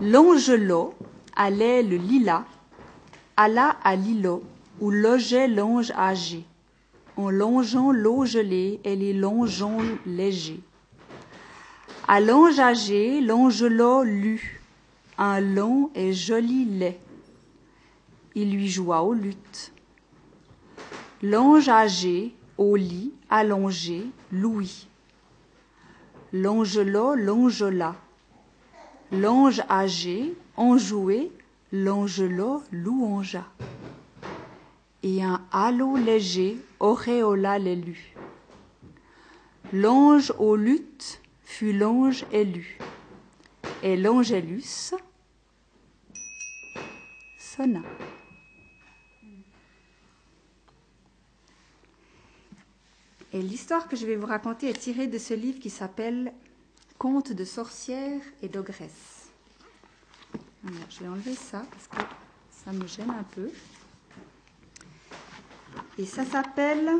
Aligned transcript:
L'angelot 0.00 0.92
allait 1.34 1.82
le 1.82 1.96
lilas, 1.96 2.44
alla 3.34 3.76
à 3.82 3.96
l'îlot 3.96 4.42
où 4.78 4.90
logeait 4.90 5.48
l'ange 5.48 5.90
âgé, 5.92 6.44
en 7.16 7.30
longeant 7.30 7.92
l'eau 7.92 8.26
gelée 8.26 8.78
et 8.84 8.94
les 8.94 9.14
longeons 9.14 9.78
légers. 10.04 10.60
À 12.06 12.20
l'ange 12.20 12.58
âgé, 12.58 13.22
l'angelot 13.22 14.02
lut 14.04 14.60
un 15.16 15.40
long 15.40 15.90
et 15.94 16.12
joli 16.12 16.66
lait. 16.66 17.00
Il 18.34 18.52
lui 18.52 18.68
joua 18.68 19.02
aux 19.02 19.14
luttes. 19.14 19.72
L'ange 21.22 21.70
âgé, 21.70 22.34
au 22.58 22.76
lit, 22.76 23.14
allongé, 23.30 24.04
louis. 24.30 24.88
L'angelot 26.34 27.14
l'angela. 27.14 27.96
L'ange 29.12 29.62
âgé, 29.70 30.34
enjoué, 30.56 31.30
l'angelot 31.70 32.62
louangea. 32.72 33.46
Et 35.02 35.22
un 35.22 35.44
halo 35.52 35.96
léger 35.96 36.58
auréola 36.80 37.58
l'élu. 37.58 38.16
L'ange 39.72 40.32
aux 40.38 40.56
luttes 40.56 41.20
fut 41.44 41.72
l'ange 41.72 42.24
élu. 42.32 42.78
Et 43.82 43.96
l'angélus 43.96 44.94
sonna. 47.38 47.82
Et 53.32 53.42
l'histoire 53.42 53.86
que 53.86 53.96
je 53.96 54.06
vais 54.06 54.16
vous 54.16 54.26
raconter 54.26 54.70
est 54.70 54.80
tirée 54.80 55.06
de 55.06 55.18
ce 55.18 55.34
livre 55.34 55.60
qui 55.60 55.70
s'appelle 55.70 56.32
Contes 56.98 57.32
de 57.32 57.44
sorcières 57.44 58.22
et 58.42 58.48
d'ogresse. 58.48 59.30
je 60.88 61.00
vais 61.00 61.08
enlever 61.08 61.34
ça 61.34 61.62
parce 61.70 61.88
que 61.88 62.14
ça 62.50 62.72
me 62.72 62.86
gêne 62.86 63.10
un 63.10 63.22
peu. 63.34 63.50
Et 65.98 66.06
ça 66.06 66.24
s'appelle 66.24 66.90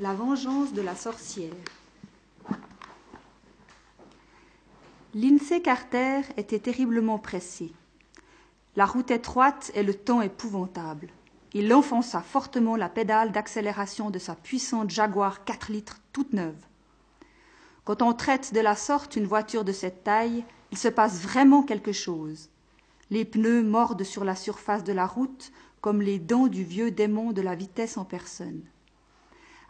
La 0.00 0.12
vengeance 0.12 0.72
de 0.72 0.82
la 0.82 0.96
sorcière. 0.96 1.52
Lindsay 5.14 5.62
Carter 5.62 6.22
était 6.36 6.58
terriblement 6.58 7.18
pressé. 7.18 7.72
La 8.74 8.86
route 8.86 9.10
étroite 9.10 9.70
et 9.74 9.84
le 9.84 9.94
temps 9.94 10.20
épouvantable. 10.20 11.08
Il 11.54 11.72
enfonça 11.72 12.20
fortement 12.22 12.76
la 12.76 12.88
pédale 12.88 13.32
d'accélération 13.32 14.10
de 14.10 14.18
sa 14.18 14.34
puissante 14.34 14.90
Jaguar 14.90 15.44
4 15.44 15.72
litres 15.72 16.00
toute 16.12 16.32
neuve. 16.32 16.67
Quand 17.88 18.02
on 18.02 18.12
traite 18.12 18.52
de 18.52 18.60
la 18.60 18.76
sorte 18.76 19.16
une 19.16 19.24
voiture 19.24 19.64
de 19.64 19.72
cette 19.72 20.04
taille, 20.04 20.44
il 20.72 20.76
se 20.76 20.88
passe 20.88 21.22
vraiment 21.22 21.62
quelque 21.62 21.92
chose. 21.92 22.50
Les 23.08 23.24
pneus 23.24 23.62
mordent 23.62 24.04
sur 24.04 24.24
la 24.24 24.36
surface 24.36 24.84
de 24.84 24.92
la 24.92 25.06
route 25.06 25.52
comme 25.80 26.02
les 26.02 26.18
dents 26.18 26.48
du 26.48 26.64
vieux 26.64 26.90
démon 26.90 27.32
de 27.32 27.40
la 27.40 27.54
vitesse 27.54 27.96
en 27.96 28.04
personne. 28.04 28.60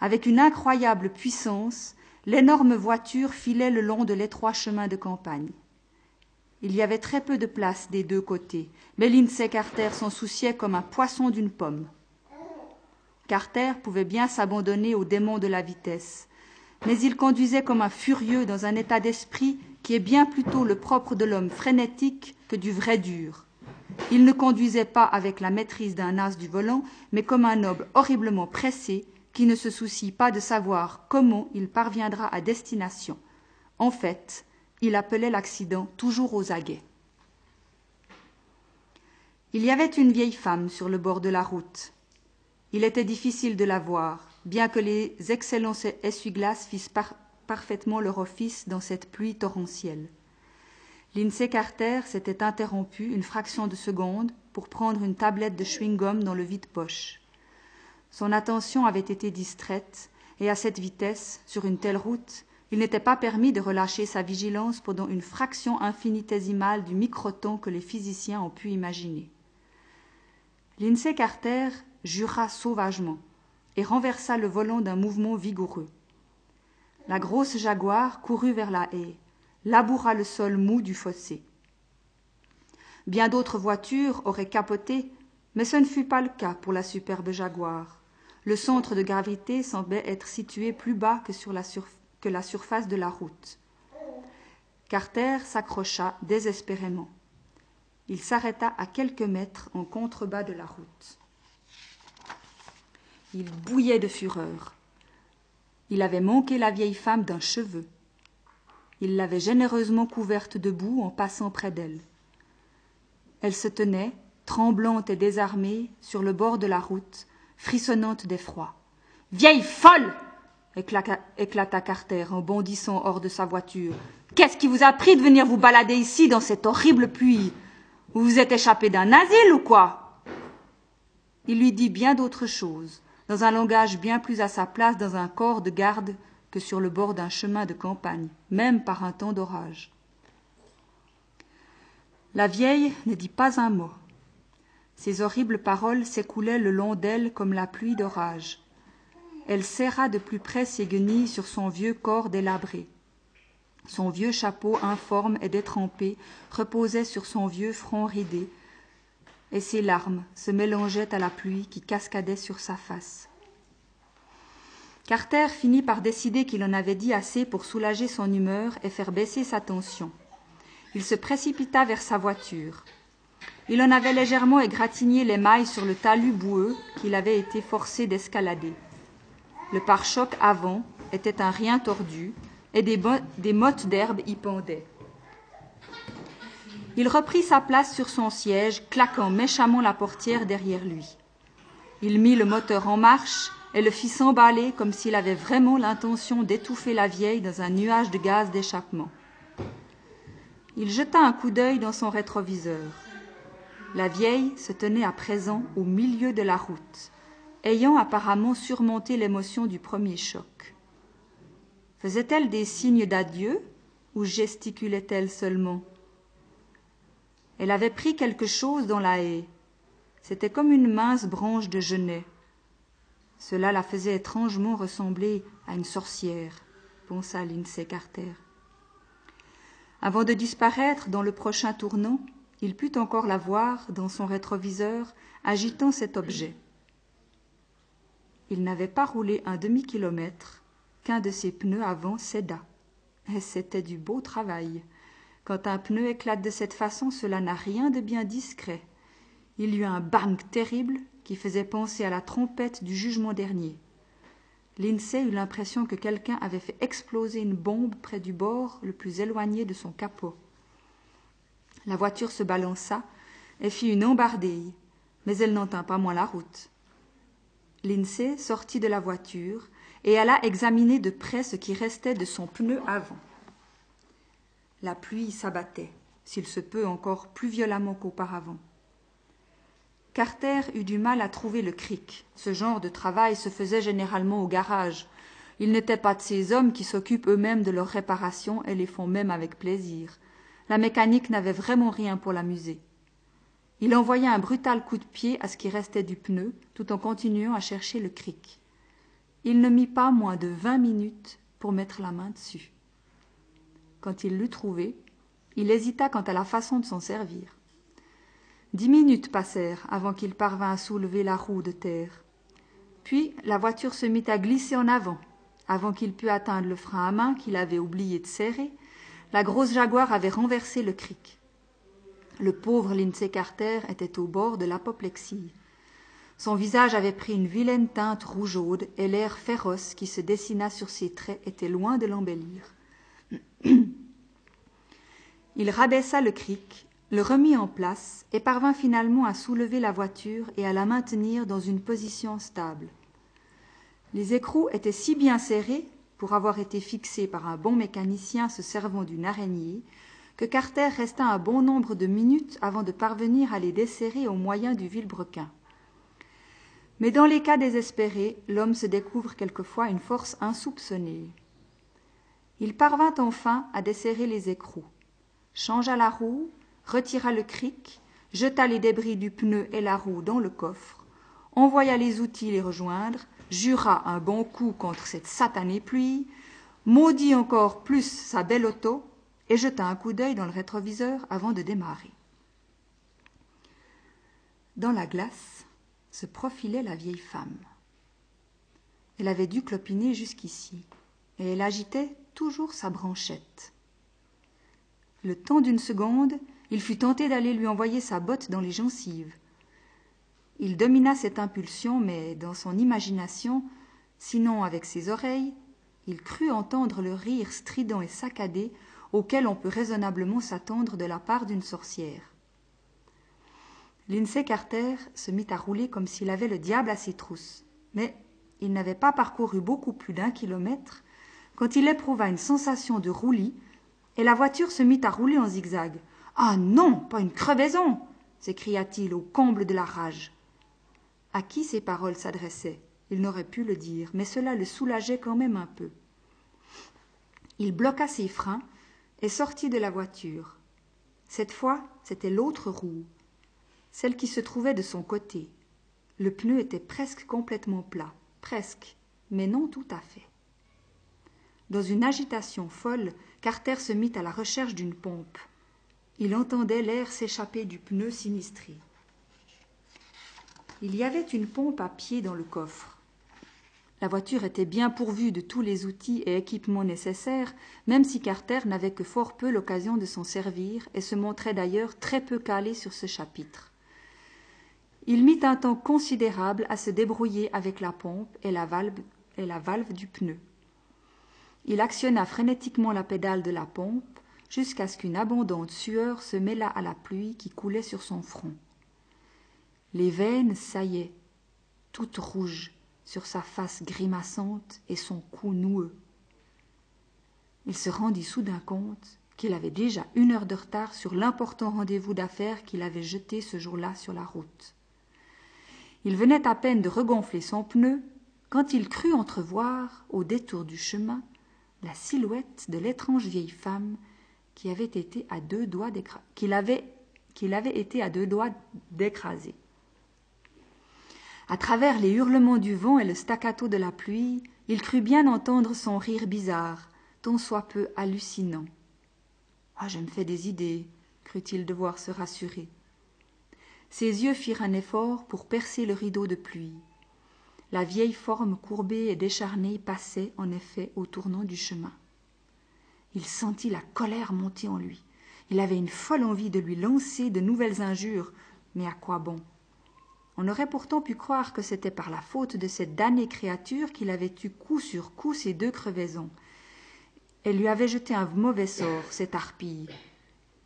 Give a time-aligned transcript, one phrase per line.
[0.00, 1.94] Avec une incroyable puissance,
[2.26, 5.52] l'énorme voiture filait le long de l'étroit chemin de campagne.
[6.60, 10.56] Il y avait très peu de place des deux côtés, mais Lindsay Carter s'en souciait
[10.56, 11.86] comme un poisson d'une pomme.
[13.28, 16.28] Carter pouvait bien s'abandonner au démon de la vitesse,
[16.86, 20.78] mais il conduisait comme un furieux dans un état d'esprit qui est bien plutôt le
[20.78, 23.44] propre de l'homme frénétique que du vrai dur.
[24.10, 27.88] Il ne conduisait pas avec la maîtrise d'un as du volant, mais comme un noble
[27.94, 33.18] horriblement pressé qui ne se soucie pas de savoir comment il parviendra à destination.
[33.78, 34.44] En fait,
[34.80, 36.82] il appelait l'accident toujours aux aguets.
[39.52, 41.92] Il y avait une vieille femme sur le bord de la route.
[42.72, 46.90] Il était difficile de la voir, bien que les excellents essuie-glaces fissent
[47.46, 50.08] parfaitement leur office dans cette pluie torrentielle.
[51.14, 56.32] Lindsay Carter s'était interrompu une fraction de seconde pour prendre une tablette de chewing-gum dans
[56.32, 57.20] le vide-poche.
[58.10, 60.08] Son attention avait été distraite,
[60.40, 64.22] et à cette vitesse, sur une telle route, il n'était pas permis de relâcher sa
[64.22, 69.28] vigilance pendant une fraction infinitésimale du microton que les physiciens ont pu imaginer.
[70.78, 71.68] Lindsay Carter
[72.02, 73.18] jura sauvagement
[73.78, 75.88] et renversa le volant d'un mouvement vigoureux.
[77.06, 79.14] La grosse jaguar courut vers la haie,
[79.64, 81.44] laboura le sol mou du fossé.
[83.06, 85.12] Bien d'autres voitures auraient capoté,
[85.54, 88.00] mais ce ne fut pas le cas pour la superbe jaguar.
[88.42, 91.32] Le centre de gravité semblait être situé plus bas que
[92.20, 93.60] que la surface de la route.
[94.88, 97.10] Carter s'accrocha désespérément.
[98.08, 101.18] Il s'arrêta à quelques mètres en contrebas de la route.
[103.34, 104.74] Il bouillait de fureur.
[105.90, 107.86] Il avait manqué la vieille femme d'un cheveu.
[109.00, 112.00] Il l'avait généreusement couverte de boue en passant près d'elle.
[113.42, 114.12] Elle se tenait,
[114.46, 117.26] tremblante et désarmée, sur le bord de la route,
[117.58, 118.74] frissonnante d'effroi.
[119.32, 120.12] Vieille folle
[120.76, 123.94] éclata, Carter en bondissant hors de sa voiture.
[124.34, 127.52] Qu'est-ce qui vous a pris de venir vous balader ici dans cette horrible pluie?
[128.14, 130.22] Vous vous êtes échappé d'un asile ou quoi?
[131.46, 135.16] Il lui dit bien d'autres choses, dans un langage bien plus à sa place dans
[135.16, 136.14] un corps de garde
[136.50, 139.92] que sur le bord d'un chemin de campagne, même par un temps d'orage.
[142.34, 143.90] La vieille ne dit pas un mot.
[144.96, 148.60] Ses horribles paroles s'écoulaient le long d'elle comme la pluie d'orage
[149.48, 152.86] elle serra de plus près ses guenilles sur son vieux corps délabré.
[153.86, 156.18] Son vieux chapeau informe et détrempé
[156.50, 158.48] reposait sur son vieux front ridé,
[159.52, 163.28] et ses larmes se mélangeaient à la pluie qui cascadait sur sa face.
[165.06, 169.10] Carter finit par décider qu'il en avait dit assez pour soulager son humeur et faire
[169.10, 170.10] baisser sa tension.
[170.94, 172.84] Il se précipita vers sa voiture.
[173.70, 178.06] Il en avait légèrement égratigné les mailles sur le talus boueux qu'il avait été forcé
[178.06, 178.74] d'escalader.
[179.72, 182.34] Le pare-choc avant était un rien tordu
[182.74, 183.00] et des,
[183.38, 184.84] des mottes d'herbe y pendaient.
[186.98, 191.06] Il reprit sa place sur son siège, claquant méchamment la portière derrière lui.
[192.02, 196.42] Il mit le moteur en marche et le fit s'emballer comme s'il avait vraiment l'intention
[196.42, 199.12] d'étouffer la vieille dans un nuage de gaz d'échappement.
[200.76, 202.90] Il jeta un coup d'œil dans son rétroviseur.
[203.94, 207.12] La vieille se tenait à présent au milieu de la route,
[207.62, 210.74] ayant apparemment surmonté l'émotion du premier choc.
[212.00, 213.60] Faisait-elle des signes d'adieu
[214.16, 215.84] ou gesticulait-elle seulement?
[217.58, 219.44] Elle avait pris quelque chose dans la haie.
[220.22, 222.24] C'était comme une mince branche de genêt.
[223.38, 226.52] Cela la faisait étrangement ressembler à une sorcière,
[227.06, 228.32] pensa Lindsay Carter.
[230.00, 232.20] Avant de disparaître dans le prochain tournant,
[232.60, 235.14] il put encore la voir dans son rétroviseur
[235.44, 236.54] agitant cet objet.
[238.50, 240.62] Il n'avait pas roulé un demi-kilomètre
[241.04, 242.60] qu'un de ses pneus avant céda.
[243.32, 244.82] Et c'était du beau travail.
[245.48, 248.82] Quand un pneu éclate de cette façon, cela n'a rien de bien discret.
[249.56, 253.78] Il y eut un bang terrible qui faisait penser à la trompette du jugement dernier.
[254.76, 259.20] Lindsay eut l'impression que quelqu'un avait fait exploser une bombe près du bord le plus
[259.20, 260.36] éloigné de son capot.
[261.86, 263.02] La voiture se balança
[263.62, 264.74] et fit une embardille,
[265.24, 266.68] mais elle n'en tint pas moins la route.
[267.84, 269.66] Lindsay sortit de la voiture
[270.04, 273.16] et alla examiner de près ce qui restait de son pneu avant.
[274.80, 275.90] La pluie s'abattait,
[276.24, 278.58] s'il se peut encore plus violemment qu'auparavant.
[280.14, 282.26] Carter eut du mal à trouver le cric.
[282.36, 285.08] Ce genre de travail se faisait généralement au garage.
[285.58, 289.08] Il n'était pas de ces hommes qui s'occupent eux-mêmes de leurs réparations et les font
[289.08, 290.16] même avec plaisir.
[290.68, 292.78] La mécanique n'avait vraiment rien pour l'amuser.
[293.80, 296.98] Il envoya un brutal coup de pied à ce qui restait du pneu, tout en
[296.98, 298.60] continuant à chercher le cric.
[299.42, 302.70] Il ne mit pas moins de vingt minutes pour mettre la main dessus.
[304.00, 304.96] Quand il l'eut trouvé,
[305.56, 307.56] il hésita quant à la façon de s'en servir.
[308.74, 312.22] Dix minutes passèrent avant qu'il parvint à soulever la roue de terre.
[313.02, 315.18] Puis la voiture se mit à glisser en avant.
[315.66, 318.70] Avant qu'il pût atteindre le frein à main qu'il avait oublié de serrer,
[319.32, 321.38] la grosse jaguar avait renversé le cric.
[322.40, 325.52] Le pauvre Lindsay Carter était au bord de l'apoplexie.
[326.36, 330.88] Son visage avait pris une vilaine teinte rougeaude et l'air féroce qui se dessina sur
[330.88, 332.74] ses traits était loin de l'embellir.
[335.56, 340.50] Il rabaissa le cric le remit en place et parvint finalement à soulever la voiture
[340.58, 342.88] et à la maintenir dans une position stable.
[344.12, 345.88] Les écrous étaient si bien serrés,
[346.18, 349.82] pour avoir été fixés par un bon mécanicien se servant d'une araignée,
[350.36, 354.34] que Carter resta un bon nombre de minutes avant de parvenir à les desserrer au
[354.34, 355.50] moyen du vilebrequin.
[357.00, 361.30] Mais dans les cas désespérés, l'homme se découvre quelquefois une force insoupçonnée.
[362.60, 364.84] Il parvint enfin à desserrer les écrous,
[365.54, 366.50] changea la roue,
[366.84, 368.00] retira le cric,
[368.32, 371.04] jeta les débris du pneu et la roue dans le coffre,
[371.52, 373.20] envoya les outils les rejoindre,
[373.50, 376.26] jura un bon coup contre cette satanée pluie,
[376.84, 379.04] maudit encore plus sa belle auto
[379.48, 382.10] et jeta un coup d'œil dans le rétroviseur avant de démarrer.
[384.76, 385.64] Dans la glace
[386.10, 387.56] se profilait la vieille femme.
[389.18, 390.84] Elle avait dû clopiner jusqu'ici,
[391.38, 393.72] et elle agitait toujours sa branchette.
[395.24, 396.34] Le temps d'une seconde,
[396.70, 399.34] il fut tenté d'aller lui envoyer sa botte dans les gencives.
[400.60, 403.64] Il domina cette impulsion, mais dans son imagination,
[404.20, 405.52] sinon avec ses oreilles,
[406.06, 408.72] il crut entendre le rire strident et saccadé
[409.12, 412.22] auquel on peut raisonnablement s'attendre de la part d'une sorcière.
[414.08, 418.16] Lindsay Carter se mit à rouler comme s'il avait le diable à ses trousses, mais
[418.60, 421.02] il n'avait pas parcouru beaucoup plus d'un kilomètre
[421.58, 423.52] quand il éprouva une sensation de roulis
[424.16, 425.98] et la voiture se mit à rouler en zigzag,
[426.36, 427.98] ah non, pas une crevaison
[428.38, 430.32] s'écria-t-il au comble de la rage.
[431.32, 432.78] À qui ces paroles s'adressaient
[433.10, 435.90] Il n'aurait pu le dire, mais cela le soulageait quand même un peu.
[437.58, 438.62] Il bloqua ses freins
[439.20, 440.58] et sortit de la voiture.
[441.28, 443.04] Cette fois, c'était l'autre roue,
[443.90, 445.50] celle qui se trouvait de son côté.
[446.20, 448.96] Le pneu était presque complètement plat, presque,
[449.32, 450.27] mais non tout à fait.
[451.70, 455.38] Dans une agitation folle, Carter se mit à la recherche d'une pompe.
[456.18, 458.74] Il entendait l'air s'échapper du pneu sinistré.
[460.80, 462.96] Il y avait une pompe à pied dans le coffre.
[464.00, 467.52] La voiture était bien pourvue de tous les outils et équipements nécessaires,
[467.86, 471.98] même si Carter n'avait que fort peu l'occasion de s'en servir et se montrait d'ailleurs
[471.98, 473.72] très peu calé sur ce chapitre.
[475.06, 479.00] Il mit un temps considérable à se débrouiller avec la pompe et la valve,
[479.36, 480.38] et la valve du pneu.
[481.70, 486.68] Il actionna frénétiquement la pédale de la pompe, jusqu'à ce qu'une abondante sueur se mêlât
[486.68, 488.54] à la pluie qui coulait sur son front.
[489.92, 491.12] Les veines saillaient,
[491.92, 492.72] toutes rouges,
[493.04, 495.94] sur sa face grimaçante et son cou noueux.
[497.66, 502.14] Il se rendit soudain compte qu'il avait déjà une heure de retard sur l'important rendez-vous
[502.14, 504.74] d'affaires qu'il avait jeté ce jour-là sur la route.
[506.06, 508.00] Il venait à peine de regonfler son pneu
[508.48, 511.22] quand il crut entrevoir, au détour du chemin,
[511.82, 513.96] la silhouette de l'étrange vieille femme
[514.54, 515.90] qui avait été à deux doigts
[516.34, 516.84] qu'il avait,
[517.40, 518.50] été à deux doigts
[518.90, 519.54] d'écraser.
[521.48, 525.26] À travers les hurlements du vent et le staccato de la pluie, il crut bien
[525.26, 526.88] entendre son rire bizarre,
[527.22, 528.66] tant soit peu hallucinant.
[529.76, 530.86] Ah, je me fais des idées,
[531.24, 532.68] crut-il devoir se rassurer.
[533.90, 536.74] Ses yeux firent un effort pour percer le rideau de pluie.
[537.70, 541.92] La vieille forme courbée et décharnée passait, en effet, au tournant du chemin.
[543.14, 545.02] Il sentit la colère monter en lui.
[545.50, 548.32] Il avait une folle envie de lui lancer de nouvelles injures,
[548.74, 549.36] mais à quoi bon?
[550.38, 554.08] On aurait pourtant pu croire que c'était par la faute de cette damnée créature qu'il
[554.08, 556.30] avait eu coup sur coup ces deux crevaisons.
[557.44, 559.88] Elle lui avait jeté un mauvais sort, cette harpille.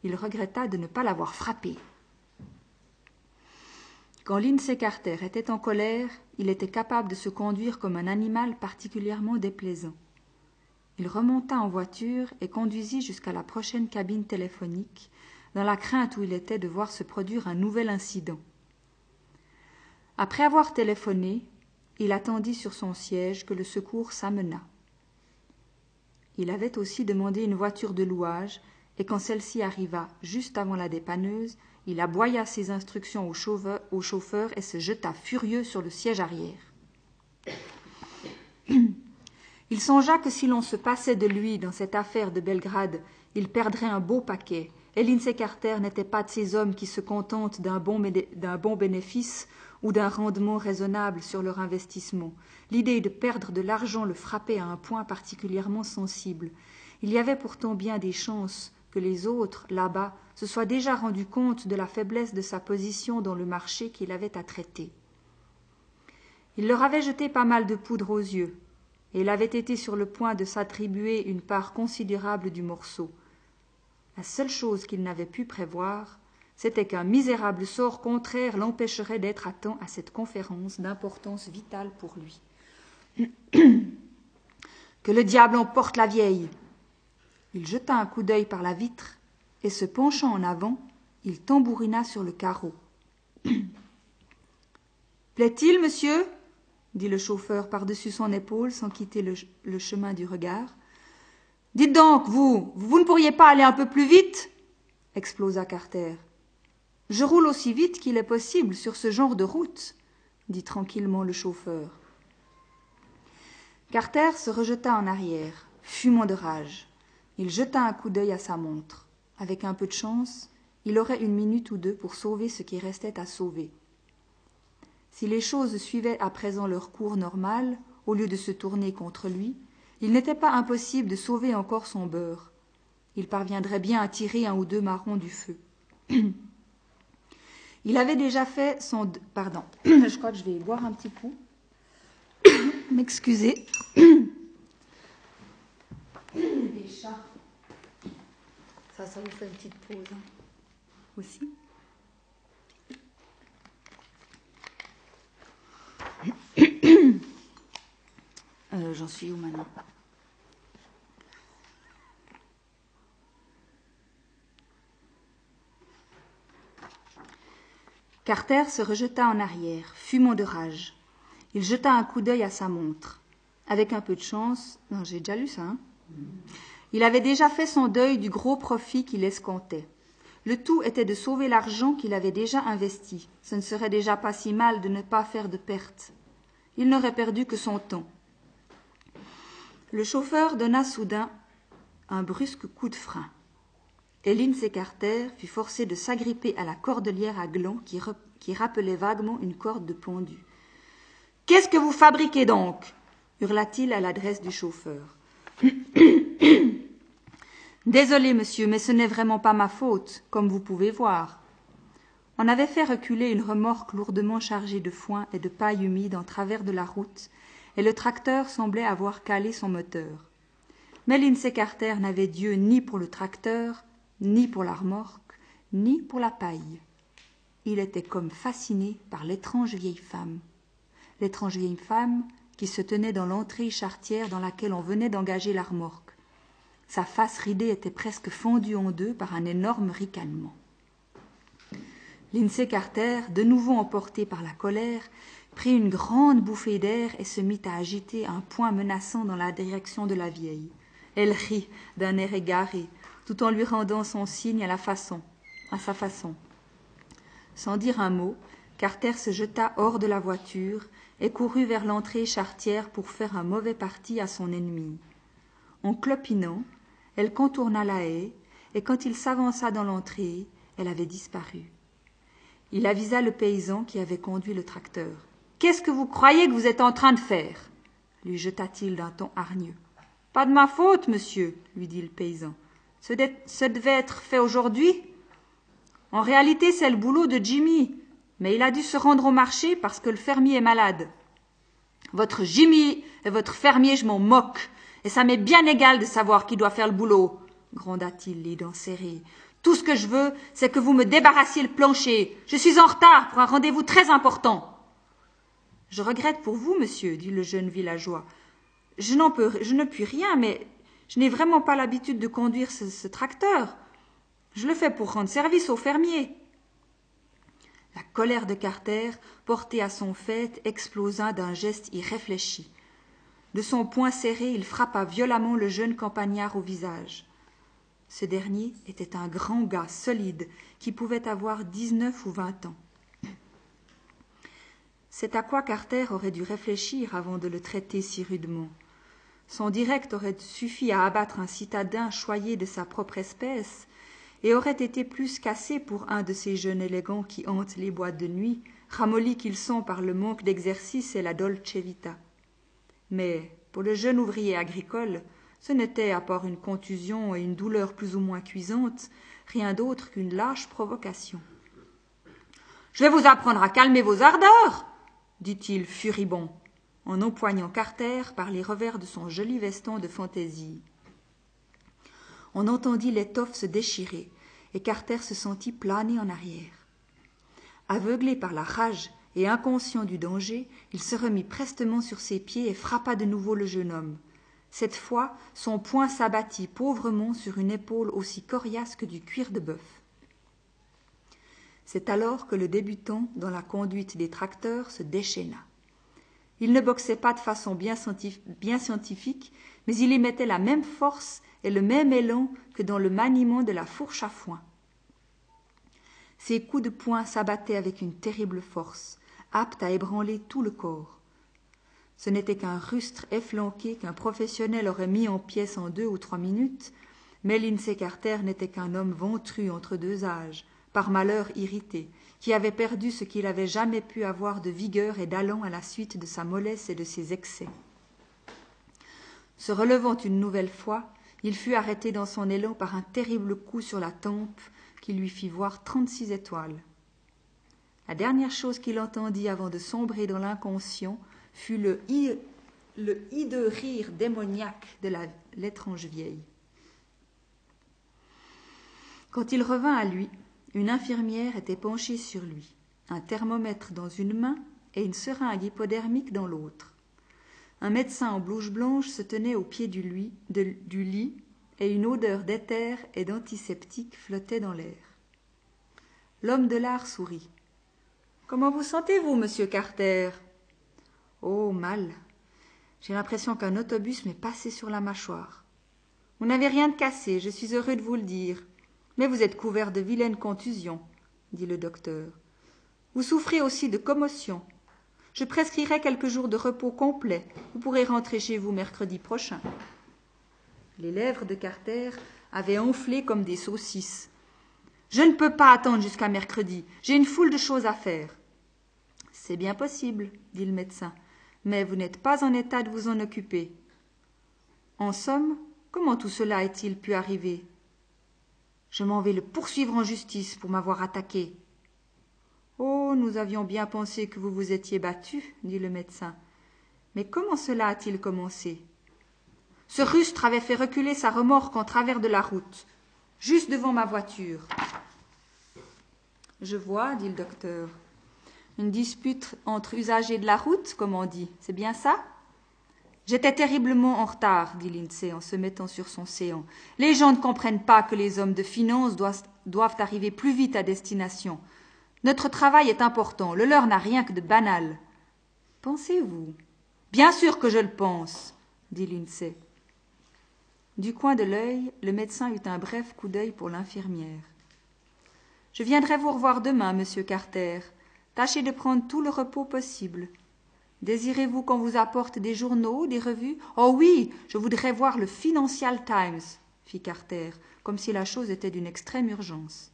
[0.04, 1.78] Il regretta de ne pas l'avoir frappée.
[4.24, 6.08] Quand Lindsay Carter était en colère,
[6.42, 9.94] il était capable de se conduire comme un animal particulièrement déplaisant.
[10.98, 15.08] Il remonta en voiture et conduisit jusqu'à la prochaine cabine téléphonique,
[15.54, 18.40] dans la crainte où il était de voir se produire un nouvel incident.
[20.18, 21.46] Après avoir téléphoné,
[22.00, 24.62] il attendit sur son siège que le secours s'amena.
[26.38, 28.60] Il avait aussi demandé une voiture de louage,
[28.98, 34.00] et quand celle-ci arriva juste avant la dépanneuse, il aboya ses instructions au chauffeur, au
[34.00, 36.72] chauffeur et se jeta furieux sur le siège arrière.
[38.68, 43.00] Il songea que si l'on se passait de lui dans cette affaire de Belgrade,
[43.34, 44.70] il perdrait un beau paquet.
[44.94, 49.48] Et Lindsay Carter n'était pas de ces hommes qui se contentent d'un bon bénéfice
[49.82, 52.34] ou d'un rendement raisonnable sur leur investissement.
[52.70, 56.50] L'idée de perdre de l'argent le frappait à un point particulièrement sensible.
[57.00, 61.26] Il y avait pourtant bien des chances que les autres, là-bas, se soient déjà rendus
[61.26, 64.90] compte de la faiblesse de sa position dans le marché qu'il avait à traiter.
[66.56, 68.54] Il leur avait jeté pas mal de poudre aux yeux,
[69.14, 73.10] et il avait été sur le point de s'attribuer une part considérable du morceau.
[74.16, 76.18] La seule chose qu'il n'avait pu prévoir,
[76.56, 82.14] c'était qu'un misérable sort contraire l'empêcherait d'être à temps à cette conférence d'importance vitale pour
[82.16, 82.40] lui.
[85.02, 86.48] que le diable emporte la vieille.
[87.54, 89.18] Il jeta un coup d'œil par la vitre
[89.62, 90.78] et se penchant en avant,
[91.24, 92.74] il tambourina sur le carreau.
[95.34, 96.26] Plaît-il, monsieur?
[96.94, 100.68] dit le chauffeur par-dessus son épaule sans quitter le, chemin du regard.
[101.74, 104.50] Dites donc, vous, vous ne pourriez pas aller un peu plus vite?
[105.14, 106.16] explosa Carter.
[107.08, 109.94] Je roule aussi vite qu'il est possible sur ce genre de route,
[110.48, 111.90] dit tranquillement le chauffeur.
[113.90, 116.88] Carter se rejeta en arrière, fumant de rage.
[117.42, 119.08] Il jeta un coup d'œil à sa montre.
[119.36, 120.48] Avec un peu de chance,
[120.84, 123.72] il aurait une minute ou deux pour sauver ce qui restait à sauver.
[125.10, 129.28] Si les choses suivaient à présent leur cours normal, au lieu de se tourner contre
[129.28, 129.56] lui,
[130.00, 132.52] il n'était pas impossible de sauver encore son beurre.
[133.16, 135.56] Il parviendrait bien à tirer un ou deux marrons du feu.
[137.84, 139.10] il avait déjà fait son...
[139.34, 141.34] Pardon, je crois que je vais boire un petit coup.
[142.92, 143.66] M'excuser.
[147.02, 147.31] Chats.
[148.96, 150.20] Ça, ça vous fait une petite pause hein.
[151.16, 151.50] aussi.
[158.74, 159.66] Euh, j'en suis où maintenant?
[168.24, 170.94] Carter se rejeta en arrière, fumant de rage.
[171.52, 173.20] Il jeta un coup d'œil à sa montre.
[173.66, 175.60] Avec un peu de chance, non, j'ai déjà lu ça.
[175.60, 175.78] Hein
[176.92, 179.88] il avait déjà fait son deuil du gros profit qu'il escomptait.
[180.44, 183.28] Le tout était de sauver l'argent qu'il avait déjà investi.
[183.42, 186.12] Ce ne serait déjà pas si mal de ne pas faire de pertes.
[186.76, 188.06] Il n'aurait perdu que son temps.
[189.92, 191.30] Le chauffeur donna soudain
[192.08, 193.26] un brusque coup de frein.
[194.24, 198.00] Hélène s'écartèrent, fut forcée de s'agripper à la cordelière à gland qui,
[198.38, 200.36] qui rappelait vaguement une corde de pendu.
[201.46, 202.94] Qu'est-ce que vous fabriquez donc?
[203.40, 205.16] hurla-t-il à l'adresse du chauffeur.
[207.86, 211.40] Désolé, monsieur, mais ce n'est vraiment pas ma faute, comme vous pouvez voir.
[212.38, 216.22] On avait fait reculer une remorque lourdement chargée de foin et de paille humide en
[216.22, 217.28] travers de la route,
[217.76, 220.30] et le tracteur semblait avoir calé son moteur.
[221.08, 223.84] Mais Lindsay Carter n'avait Dieu ni pour le tracteur,
[224.20, 225.40] ni pour la remorque,
[225.72, 226.80] ni pour la paille.
[227.64, 230.38] Il était comme fasciné par l'étrange vieille femme.
[231.20, 232.22] L'étrange vieille femme
[232.56, 236.01] qui se tenait dans l'entrée charretière dans laquelle on venait d'engager la remorque.
[236.94, 240.52] Sa face ridée était presque fendue en deux par un énorme ricanement.
[242.34, 245.00] Lindsay Carter, de nouveau emporté par la colère,
[245.54, 249.52] prit une grande bouffée d'air et se mit à agiter un poing menaçant dans la
[249.52, 250.70] direction de la vieille.
[251.16, 252.84] Elle rit d'un air égaré,
[253.24, 255.22] tout en lui rendant son signe à la façon,
[255.70, 256.34] à sa façon.
[257.54, 258.36] Sans dire un mot,
[258.76, 260.84] Carter se jeta hors de la voiture
[261.20, 264.98] et courut vers l'entrée charretière pour faire un mauvais parti à son ennemi.
[265.84, 266.62] En clopinant,
[267.16, 268.32] elle contourna la haie,
[268.74, 270.46] et quand il s'avança dans l'entrée,
[270.78, 271.62] elle avait disparu.
[272.72, 275.12] Il avisa le paysan qui avait conduit le tracteur.
[275.58, 277.70] Qu'est-ce que vous croyez que vous êtes en train de faire?
[278.24, 279.74] lui jeta-t-il d'un ton hargneux.
[280.32, 282.54] Pas de ma faute, monsieur, lui dit le paysan.
[283.00, 285.02] Ce, devait être fait aujourd'hui.
[286.12, 287.94] En réalité, c'est le boulot de Jimmy,
[288.38, 291.08] mais il a dû se rendre au marché parce que le fermier est malade.
[292.12, 294.70] Votre Jimmy et votre fermier, je m'en moque,
[295.04, 297.38] et ça m'est bien égal de savoir qui doit faire le boulot,
[297.74, 299.22] gronda-t-il, les dents serrées.
[299.62, 302.36] Tout ce que je veux, c'est que vous me débarrassiez le plancher.
[302.46, 304.68] Je suis en retard pour un rendez-vous très important.
[305.88, 308.24] Je regrette pour vous, monsieur, dit le jeune villageois.
[308.98, 310.66] Je n'en ne puis rien, mais
[311.08, 313.76] je n'ai vraiment pas l'habitude de conduire ce, ce, tracteur.
[314.54, 316.34] Je le fais pour rendre service aux fermiers.
[317.94, 319.10] La colère de Carter,
[319.44, 322.70] portée à son fait, explosa d'un geste irréfléchi.
[323.54, 327.26] De son poing serré, il frappa violemment le jeune campagnard au visage.
[328.08, 332.74] Ce dernier était un grand gars solide qui pouvait avoir dix-neuf ou vingt ans.
[335.10, 338.68] C'est à quoi Carter aurait dû réfléchir avant de le traiter si rudement.
[339.46, 343.86] Son direct aurait suffi à abattre un citadin choyé de sa propre espèce,
[344.42, 348.16] et aurait été plus qu'assez pour un de ces jeunes élégants qui hantent les boîtes
[348.16, 352.16] de nuit, ramollis qu'ils sont par le manque d'exercice et la dolce vita.
[353.12, 355.22] Mais pour le jeune ouvrier agricole,
[355.60, 359.10] ce n'était, à part une contusion et une douleur plus ou moins cuisante,
[359.46, 361.38] rien d'autre qu'une lâche provocation.
[362.94, 364.86] Je vais vous apprendre à calmer vos ardeurs,
[365.42, 366.48] dit-il furibond,
[367.04, 370.80] en empoignant Carter par les revers de son joli veston de fantaisie.
[372.54, 374.30] On entendit l'étoffe se déchirer,
[374.72, 376.86] et Carter se sentit planer en arrière.
[377.88, 382.68] Aveuglé par la rage et inconscient du danger, il se remit prestement sur ses pieds
[382.68, 384.18] et frappa de nouveau le jeune homme.
[384.70, 389.60] Cette fois, son poing s'abattit pauvrement sur une épaule aussi coriace que du cuir de
[389.60, 390.02] bœuf.
[391.84, 395.58] C'est alors que le débutant dans la conduite des tracteurs se déchaîna.
[396.60, 399.52] Il ne boxait pas de façon bien, scientifique,
[399.86, 403.62] mais il y mettait la même force et le même élan que dans le maniement
[403.62, 404.62] de la fourche à foin.
[406.38, 409.18] Ses coups de poing s'abattaient avec une terrible force,
[409.52, 411.18] apte à ébranler tout le corps.
[412.16, 416.38] Ce n'était qu'un rustre efflanqué qu'un professionnel aurait mis en pièces en deux ou trois
[416.38, 416.92] minutes,
[417.44, 417.96] mais Lindsay
[418.42, 422.08] n'était qu'un homme ventru entre deux âges, par malheur irrité,
[422.40, 425.82] qui avait perdu ce qu'il avait jamais pu avoir de vigueur et d'allant à la
[425.82, 427.68] suite de sa mollesse et de ses excès.
[429.58, 431.12] Se relevant une nouvelle fois,
[431.42, 434.60] il fut arrêté dans son élan par un terrible coup sur la tempe
[435.00, 436.80] qui lui fit voir trente-six étoiles.
[438.12, 441.18] La dernière chose qu'il entendit avant de sombrer dans l'inconscient
[441.54, 445.10] fut le, hideux rire démoniaque de
[445.56, 446.42] l'étrange vieille.
[449.30, 450.28] Quand il revint à lui,
[450.74, 452.74] une infirmière était penchée sur lui,
[453.08, 454.56] un thermomètre dans une main
[454.94, 456.92] et une seringue hypodermique dans l'autre.
[457.80, 461.34] Un médecin en blouse blanche se tenait au pied du, du lit
[461.78, 465.16] et une odeur d'éther et d'antiseptique flottait dans l'air.
[466.42, 467.48] L'homme de l'art sourit.
[468.52, 470.28] Comment vous sentez-vous, monsieur Carter?
[471.40, 472.10] Oh, mal.
[473.00, 475.64] J'ai l'impression qu'un autobus m'est passé sur la mâchoire.
[476.38, 478.62] Vous n'avez rien de cassé, je suis heureux de vous le dire.
[479.16, 481.00] Mais vous êtes couvert de vilaines contusions,
[481.54, 482.28] dit le docteur.
[483.14, 484.60] Vous souffrez aussi de commotion.
[485.32, 487.48] Je prescrirai quelques jours de repos complet.
[487.72, 489.62] Vous pourrez rentrer chez vous mercredi prochain.
[490.98, 492.10] Les lèvres de Carter
[492.52, 494.28] avaient enflé comme des saucisses.
[495.08, 496.84] Je ne peux pas attendre jusqu'à mercredi.
[497.00, 498.28] J'ai une foule de choses à faire.
[499.44, 501.12] C'est bien possible, dit le médecin
[501.64, 503.72] mais vous n'êtes pas en état de vous en occuper.
[504.98, 505.58] En somme,
[505.90, 507.64] comment tout cela est-il pu arriver?
[508.90, 511.56] Je m'en vais le poursuivre en justice pour m'avoir attaqué.
[512.78, 516.36] Oh, nous avions bien pensé que vous vous étiez battu, dit le médecin.
[517.14, 518.80] Mais comment cela a-t-il commencé?
[519.88, 522.86] Ce rustre avait fait reculer sa remorque en travers de la route,
[523.40, 524.66] juste devant ma voiture.
[526.60, 527.88] Je vois, dit le docteur.
[528.78, 531.50] Une dispute entre usagers de la route, comme on dit.
[531.60, 532.16] C'est bien ça?
[533.26, 536.64] J'étais terriblement en retard, dit Lindsay en se mettant sur son séant.
[536.98, 540.82] Les gens ne comprennent pas que les hommes de finance doivent, arriver plus vite à
[540.82, 541.60] destination.
[542.24, 544.98] Notre travail est important, le leur n'a rien que de banal.
[545.82, 546.54] Pensez-vous?
[547.12, 548.54] Bien sûr que je le pense,
[548.90, 549.56] dit Lindsay.
[550.98, 554.40] Du coin de l'œil, le médecin eut un bref coup d'œil pour l'infirmière.
[555.72, 557.80] Je viendrai vous revoir demain, monsieur Carter.
[558.34, 560.28] Tâchez de prendre tout le repos possible.
[561.02, 563.58] Désirez-vous qu'on vous apporte des journaux, des revues?
[563.76, 566.40] Oh oui, je voudrais voir le Financial Times,
[566.86, 567.50] fit Carter,
[567.82, 569.90] comme si la chose était d'une extrême urgence.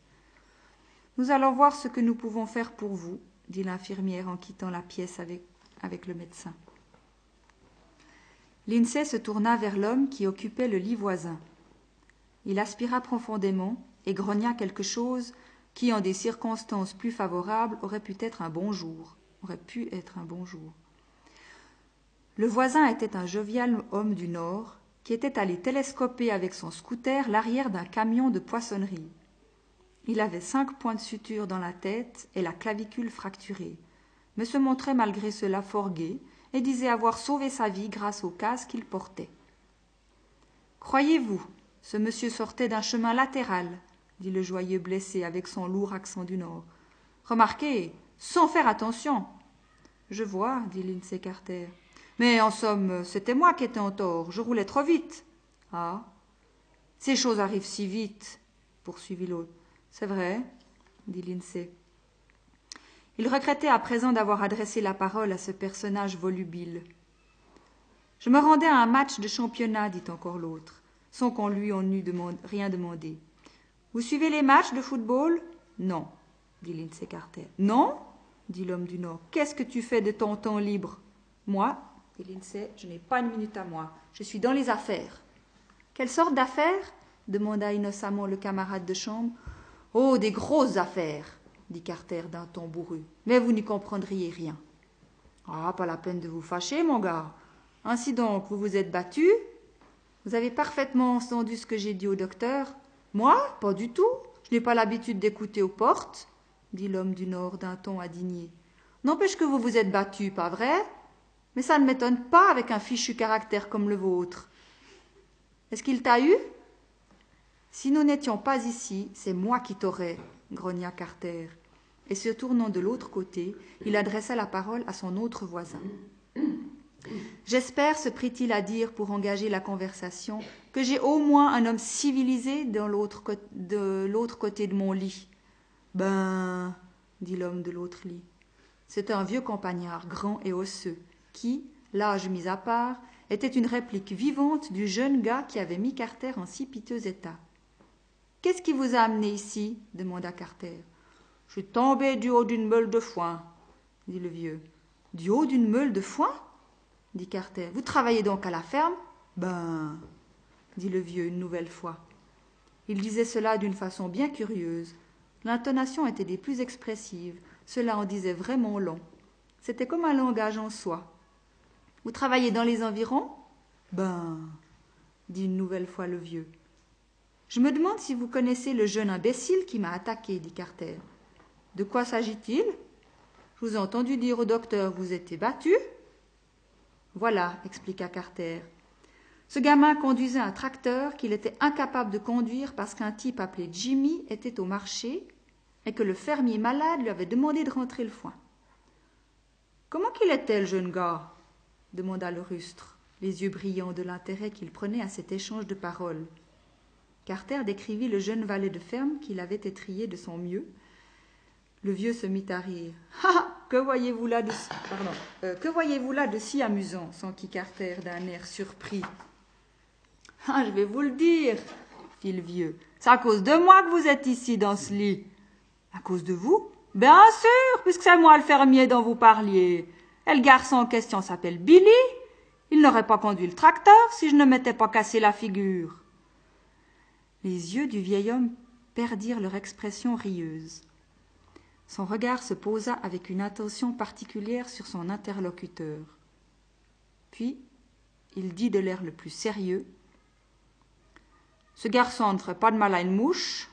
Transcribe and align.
Nous 1.16 1.30
allons 1.30 1.52
voir 1.52 1.74
ce 1.74 1.88
que 1.88 2.00
nous 2.00 2.14
pouvons 2.14 2.46
faire 2.46 2.72
pour 2.72 2.94
vous, 2.94 3.18
dit 3.48 3.64
l'infirmière 3.64 4.28
en 4.28 4.36
quittant 4.36 4.70
la 4.70 4.82
pièce 4.82 5.18
avec, 5.18 6.06
le 6.06 6.14
médecin. 6.14 6.54
Lindsay 8.66 9.04
se 9.04 9.16
tourna 9.16 9.56
vers 9.56 9.78
l'homme 9.78 10.10
qui 10.10 10.26
occupait 10.26 10.68
le 10.68 10.78
lit 10.78 10.94
voisin. 10.94 11.40
Il 12.44 12.58
aspira 12.58 13.00
profondément 13.00 13.82
et 14.04 14.14
grogna 14.14 14.52
quelque 14.52 14.82
chose 14.82 15.32
qui, 15.74 15.92
en 15.92 16.00
des 16.00 16.14
circonstances 16.14 16.92
plus 16.92 17.12
favorables, 17.12 17.78
aurait 17.82 18.00
pu 18.00 18.16
être 18.20 18.42
un 18.42 18.50
bonjour. 18.50 19.16
Aurait 19.42 19.56
pu 19.56 19.88
être 19.92 20.18
un 20.18 20.24
bonjour. 20.24 20.72
Le 22.36 22.46
voisin 22.46 22.86
était 22.86 23.16
un 23.16 23.26
jovial 23.26 23.82
homme 23.92 24.14
du 24.14 24.28
Nord 24.28 24.76
qui 25.04 25.12
était 25.12 25.38
allé 25.38 25.58
télescoper 25.58 26.30
avec 26.30 26.54
son 26.54 26.70
scooter 26.70 27.28
l'arrière 27.28 27.70
d'un 27.70 27.84
camion 27.84 28.30
de 28.30 28.38
poissonnerie. 28.38 29.10
Il 30.06 30.20
avait 30.20 30.40
cinq 30.40 30.78
points 30.78 30.94
de 30.94 31.00
suture 31.00 31.46
dans 31.46 31.58
la 31.58 31.72
tête 31.72 32.28
et 32.34 32.42
la 32.42 32.52
clavicule 32.52 33.10
fracturée, 33.10 33.76
mais 34.36 34.44
se 34.44 34.58
montrait 34.58 34.94
malgré 34.94 35.30
cela 35.30 35.62
fort 35.62 35.90
gai 35.90 36.20
et 36.52 36.60
disait 36.60 36.88
avoir 36.88 37.18
sauvé 37.18 37.50
sa 37.50 37.68
vie 37.68 37.88
grâce 37.88 38.24
au 38.24 38.30
casque 38.30 38.70
qu'il 38.70 38.84
portait. 38.84 39.30
Croyez-vous, 40.80 41.44
ce 41.82 41.96
monsieur 41.96 42.30
sortait 42.30 42.68
d'un 42.68 42.82
chemin 42.82 43.14
latéral, 43.14 43.68
dit 44.20 44.30
le 44.30 44.42
joyeux 44.42 44.78
blessé 44.78 45.24
avec 45.24 45.46
son 45.46 45.66
lourd 45.66 45.92
accent 45.92 46.24
du 46.24 46.36
Nord. 46.36 46.64
Remarquez, 47.24 47.92
sans 48.18 48.48
faire 48.48 48.66
attention. 48.66 49.26
Je 50.10 50.24
vois, 50.24 50.62
dit 50.72 50.82
Lindsay 50.82 51.18
Carter. 51.18 51.68
Mais 52.18 52.40
en 52.40 52.50
somme, 52.50 53.04
c'était 53.04 53.34
moi 53.34 53.54
qui 53.54 53.64
étais 53.64 53.78
en 53.78 53.90
tort. 53.90 54.32
Je 54.32 54.40
roulais 54.40 54.64
trop 54.64 54.82
vite. 54.82 55.24
Ah. 55.72 56.04
Ces 56.98 57.14
choses 57.14 57.38
arrivent 57.38 57.64
si 57.64 57.86
vite, 57.86 58.40
poursuivit 58.82 59.26
l'autre. 59.26 59.52
C'est 59.90 60.06
vrai, 60.06 60.40
dit 61.06 61.22
Lindsay. 61.22 61.70
Il 63.18 63.28
regrettait 63.28 63.68
à 63.68 63.78
présent 63.78 64.12
d'avoir 64.12 64.42
adressé 64.42 64.80
la 64.80 64.94
parole 64.94 65.32
à 65.32 65.38
ce 65.38 65.50
personnage 65.50 66.16
volubile. 66.16 66.82
Je 68.20 68.30
me 68.30 68.38
rendais 68.38 68.66
à 68.66 68.78
un 68.78 68.86
match 68.86 69.20
de 69.20 69.28
championnat, 69.28 69.88
dit 69.88 70.02
encore 70.08 70.38
l'autre, 70.38 70.82
sans 71.10 71.30
qu'on 71.30 71.48
lui 71.48 71.72
en 71.72 71.88
eût 71.90 72.04
rien 72.44 72.68
demandé. 72.68 73.18
Vous 73.98 74.04
suivez 74.04 74.30
les 74.30 74.42
matchs 74.42 74.72
de 74.74 74.80
football? 74.80 75.42
Non, 75.80 76.06
dit 76.62 76.72
Lindsay 76.72 77.06
Carter. 77.06 77.48
Non 77.58 77.96
dit 78.48 78.64
l'homme 78.64 78.84
du 78.84 78.96
Nord. 78.96 79.18
Qu'est-ce 79.32 79.56
que 79.56 79.64
tu 79.64 79.82
fais 79.82 80.00
de 80.00 80.12
ton 80.12 80.36
temps 80.36 80.58
libre? 80.58 81.00
Moi, 81.48 81.76
dit 82.16 82.32
Lindsay, 82.32 82.70
je 82.76 82.86
n'ai 82.86 83.00
pas 83.00 83.18
une 83.18 83.32
minute 83.32 83.56
à 83.56 83.64
moi. 83.64 83.90
Je 84.12 84.22
suis 84.22 84.38
dans 84.38 84.52
les 84.52 84.70
affaires. 84.70 85.20
Quelle 85.94 86.08
sorte 86.08 86.32
d'affaires? 86.32 86.92
demanda 87.26 87.72
innocemment 87.72 88.26
le 88.26 88.36
camarade 88.36 88.86
de 88.86 88.94
chambre. 88.94 89.32
Oh, 89.92 90.16
des 90.16 90.30
grosses 90.30 90.76
affaires, 90.76 91.26
dit 91.68 91.82
Carter 91.82 92.22
d'un 92.30 92.46
ton 92.46 92.68
bourru. 92.68 93.02
Mais 93.26 93.40
vous 93.40 93.50
n'y 93.50 93.64
comprendriez 93.64 94.30
rien. 94.30 94.56
Ah, 95.48 95.74
pas 95.76 95.86
la 95.86 95.96
peine 95.96 96.20
de 96.20 96.28
vous 96.28 96.40
fâcher, 96.40 96.84
mon 96.84 97.00
gars. 97.00 97.34
Ainsi 97.84 98.12
donc, 98.12 98.44
vous 98.48 98.58
vous 98.58 98.76
êtes 98.76 98.92
battu 98.92 99.26
Vous 100.24 100.36
avez 100.36 100.52
parfaitement 100.52 101.16
entendu 101.16 101.56
ce 101.56 101.66
que 101.66 101.76
j'ai 101.76 101.94
dit 101.94 102.06
au 102.06 102.14
docteur 102.14 102.77
Moi 103.14 103.56
Pas 103.60 103.74
du 103.74 103.90
tout. 103.90 104.08
Je 104.44 104.54
n'ai 104.54 104.60
pas 104.60 104.74
l'habitude 104.74 105.18
d'écouter 105.18 105.62
aux 105.62 105.68
portes, 105.68 106.28
dit 106.72 106.88
l'homme 106.88 107.14
du 107.14 107.26
Nord 107.26 107.58
d'un 107.58 107.76
ton 107.76 108.00
indigné. 108.00 108.50
N'empêche 109.04 109.36
que 109.36 109.44
vous 109.44 109.58
vous 109.58 109.76
êtes 109.76 109.90
battu, 109.90 110.30
pas 110.30 110.48
vrai? 110.48 110.72
Mais 111.54 111.62
ça 111.62 111.78
ne 111.78 111.84
m'étonne 111.84 112.24
pas 112.24 112.50
avec 112.50 112.70
un 112.70 112.78
fichu 112.78 113.14
caractère 113.14 113.68
comme 113.68 113.88
le 113.88 113.96
vôtre. 113.96 114.48
Est-ce 115.70 115.82
qu'il 115.82 116.02
t'a 116.02 116.20
eu? 116.20 116.34
Si 117.70 117.90
nous 117.90 118.02
n'étions 118.02 118.38
pas 118.38 118.64
ici, 118.64 119.10
c'est 119.14 119.34
moi 119.34 119.60
qui 119.60 119.74
t'aurais, 119.74 120.18
grogna 120.50 120.90
Carter. 120.90 121.48
Et 122.08 122.14
se 122.14 122.30
tournant 122.30 122.70
de 122.70 122.80
l'autre 122.80 123.10
côté, 123.10 123.54
il 123.84 123.96
adressa 123.96 124.34
la 124.34 124.46
parole 124.46 124.82
à 124.86 124.94
son 124.94 125.16
autre 125.18 125.44
voisin. 125.44 125.80
J'espère, 127.46 127.96
se 127.96 128.08
prit-il 128.08 128.52
à 128.52 128.60
dire 128.60 128.92
pour 128.92 129.10
engager 129.10 129.48
la 129.48 129.60
conversation, 129.60 130.40
que 130.72 130.82
j'ai 130.82 130.98
au 130.98 131.18
moins 131.18 131.52
un 131.52 131.66
homme 131.66 131.78
civilisé 131.78 132.64
de 132.64 132.80
l'autre 132.80 133.22
côté 134.38 134.66
de 134.66 134.74
mon 134.74 134.92
lit. 134.92 135.28
Ben, 135.94 136.76
dit 137.20 137.36
l'homme 137.36 137.62
de 137.62 137.70
l'autre 137.70 138.00
lit. 138.04 138.22
C'est 138.86 139.10
un 139.10 139.24
vieux 139.24 139.40
campagnard, 139.40 140.06
grand 140.06 140.40
et 140.44 140.52
osseux, 140.52 140.98
qui, 141.32 141.64
l'âge 141.92 142.28
mis 142.28 142.48
à 142.48 142.56
part, 142.56 143.00
était 143.30 143.46
une 143.46 143.66
réplique 143.66 144.12
vivante 144.12 144.72
du 144.72 144.86
jeune 144.86 145.20
gars 145.20 145.42
qui 145.42 145.58
avait 145.58 145.78
mis 145.78 145.94
Carter 145.94 146.32
en 146.36 146.46
si 146.46 146.66
piteux 146.66 147.06
état. 147.06 147.36
Qu'est-ce 148.40 148.62
qui 148.62 148.72
vous 148.72 148.94
a 148.94 149.00
amené 149.00 149.30
ici? 149.30 149.78
demanda 149.94 150.32
Carter. 150.32 150.80
Je 151.48 151.52
suis 151.52 151.64
tombé 151.64 152.16
du 152.16 152.30
haut 152.30 152.44
d'une 152.44 152.68
meule 152.68 152.90
de 152.90 153.00
foin, 153.00 153.42
dit 154.06 154.20
le 154.20 154.28
vieux. 154.28 154.60
Du 155.14 155.30
haut 155.30 155.46
d'une 155.46 155.68
meule 155.68 155.92
de 155.92 156.00
foin? 156.00 156.32
Dit 157.18 157.26
Carter. 157.26 157.68
Vous 157.74 157.82
travaillez 157.82 158.22
donc 158.22 158.46
à 158.46 158.50
la 158.50 158.62
ferme? 158.62 158.94
Ben, 159.36 159.98
dit 160.78 160.88
le 160.88 161.00
vieux 161.00 161.26
une 161.26 161.38
nouvelle 161.38 161.68
fois. 161.68 161.98
Il 162.88 163.02
disait 163.02 163.26
cela 163.26 163.58
d'une 163.58 163.74
façon 163.74 164.08
bien 164.08 164.30
curieuse. 164.30 164.94
L'intonation 165.44 166.06
était 166.06 166.24
des 166.24 166.38
plus 166.38 166.60
expressives. 166.60 167.38
Cela 167.66 167.98
en 167.98 168.06
disait 168.06 168.32
vraiment 168.32 168.78
long. 168.78 168.98
C'était 169.60 169.86
comme 169.86 170.06
un 170.06 170.14
langage 170.14 170.56
en 170.56 170.70
soi. 170.70 171.12
Vous 172.04 172.12
travaillez 172.12 172.50
dans 172.50 172.62
les 172.62 172.82
environs? 172.82 173.30
Ben, 173.92 174.38
dit 175.28 175.44
une 175.44 175.56
nouvelle 175.56 175.86
fois 175.86 176.06
le 176.06 176.16
vieux. 176.16 176.46
Je 177.48 177.60
me 177.60 177.72
demande 177.72 177.98
si 177.98 178.14
vous 178.14 178.28
connaissez 178.28 178.72
le 178.72 178.86
jeune 178.86 179.10
imbécile 179.10 179.64
qui 179.66 179.78
m'a 179.78 179.90
attaqué, 179.90 180.38
dit 180.38 180.52
Carter. 180.52 180.96
De 181.74 181.84
quoi 181.84 182.04
s'agit-il? 182.04 182.64
Je 183.56 183.66
vous 183.66 183.74
ai 183.74 183.78
entendu 183.78 184.16
dire 184.16 184.38
au 184.38 184.44
docteur 184.44 184.92
vous 184.92 185.12
étiez 185.12 185.36
battu 185.36 185.74
Voilà, 187.18 187.56
expliqua 187.64 188.06
Carter. 188.06 188.62
Ce 189.48 189.58
gamin 189.58 189.96
conduisait 189.96 190.38
un 190.38 190.52
tracteur 190.52 191.16
qu'il 191.16 191.32
était 191.32 191.56
incapable 191.58 192.12
de 192.12 192.18
conduire 192.18 192.76
parce 192.76 192.94
qu'un 192.94 193.10
type 193.10 193.40
appelé 193.40 193.68
Jimmy 193.72 194.24
était 194.28 194.60
au 194.60 194.64
marché 194.64 195.26
et 195.84 195.92
que 195.92 196.04
le 196.04 196.14
fermier 196.14 196.58
malade 196.58 197.00
lui 197.00 197.08
avait 197.08 197.26
demandé 197.26 197.64
de 197.64 197.72
rentrer 197.72 198.04
le 198.04 198.10
foin. 198.10 198.34
Comment 199.90 200.12
qu'il 200.12 200.30
était, 200.30 200.60
le 200.60 200.66
jeune 200.66 200.92
gars? 200.92 201.32
demanda 201.92 202.30
le 202.30 202.40
rustre, 202.40 202.98
les 203.20 203.42
yeux 203.42 203.50
brillants 203.50 203.92
de 203.92 204.04
l'intérêt 204.04 204.52
qu'il 204.52 204.70
prenait 204.70 205.02
à 205.02 205.08
cet 205.08 205.32
échange 205.32 205.66
de 205.66 205.74
paroles. 205.74 206.24
Carter 207.24 207.64
décrivit 207.64 208.06
le 208.06 208.20
jeune 208.20 208.44
valet 208.44 208.70
de 208.70 208.78
ferme 208.78 209.18
qu'il 209.18 209.40
avait 209.40 209.56
étrié 209.56 210.06
de 210.06 210.16
son 210.16 210.38
mieux. 210.38 210.68
Le 211.82 211.90
vieux 211.90 212.12
se 212.12 212.28
mit 212.28 212.46
à 212.48 212.60
rire. 212.60 212.92
Ah 213.24 213.57
Que 213.68 213.76
voyez-vous 213.76 214.26
là 214.26 214.40
de 214.40 214.50
Pardon. 214.88 215.10
Euh, 215.44 216.38
si 216.38 216.62
amusant 216.62 217.10
s'enquit 217.12 217.48
Carter 217.48 217.96
d'un 218.02 218.26
air 218.26 218.46
surpris? 218.46 219.02
Ah, 220.46 220.64
je 220.64 220.70
vais 220.70 220.86
vous 220.86 221.02
le 221.02 221.10
dire, 221.10 221.56
fit 222.20 222.32
le 222.32 222.40
vieux. 222.40 222.78
C'est 222.98 223.10
à 223.10 223.18
cause 223.18 223.42
de 223.42 223.54
moi 223.54 223.82
que 223.82 223.90
vous 223.90 224.06
êtes 224.06 224.26
ici 224.26 224.56
dans 224.56 224.74
ce 224.74 224.94
lit. 224.94 225.26
À 225.92 225.98
cause 225.98 226.24
de 226.24 226.32
vous? 226.32 226.70
Bien 226.94 227.20
sûr, 227.40 227.82
puisque 227.82 228.02
c'est 228.02 228.16
moi 228.16 228.38
le 228.38 228.42
fermier 228.42 228.86
dont 228.86 229.02
vous 229.02 229.16
parliez. 229.16 229.86
Et 230.26 230.34
le 230.34 230.40
garçon 230.40 230.76
en 230.76 230.86
question 230.86 231.20
s'appelle 231.20 231.58
Billy. 231.58 231.84
Il 232.70 232.80
n'aurait 232.80 233.06
pas 233.06 233.18
conduit 233.18 233.46
le 233.46 233.54
tracteur 233.54 233.94
si 234.12 234.30
je 234.30 234.34
ne 234.34 234.46
m'étais 234.46 234.72
pas 234.72 234.88
cassé 234.88 235.20
la 235.20 235.32
figure. 235.32 235.94
Les 237.44 237.76
yeux 237.76 237.86
du 237.86 238.00
vieil 238.00 238.32
homme 238.32 238.50
perdirent 238.94 239.40
leur 239.40 239.54
expression 239.54 240.14
rieuse. 240.14 240.87
Son 241.88 242.04
regard 242.04 242.42
se 242.42 242.52
posa 242.52 242.92
avec 242.92 243.30
une 243.30 243.40
attention 243.40 243.94
particulière 243.94 244.68
sur 244.68 244.86
son 244.86 245.08
interlocuteur. 245.08 246.04
Puis 247.30 247.58
il 248.36 248.54
dit 248.54 248.68
de 248.70 248.78
l'air 248.78 249.02
le 249.02 249.10
plus 249.10 249.30
sérieux 249.30 249.86
Ce 251.74 251.88
garçon 251.88 252.34
ne 252.34 252.38
ferait 252.38 252.58
pas 252.58 252.70
de 252.70 252.76
mal 252.76 252.94
à 252.94 253.00
une 253.00 253.16
mouche, 253.16 253.70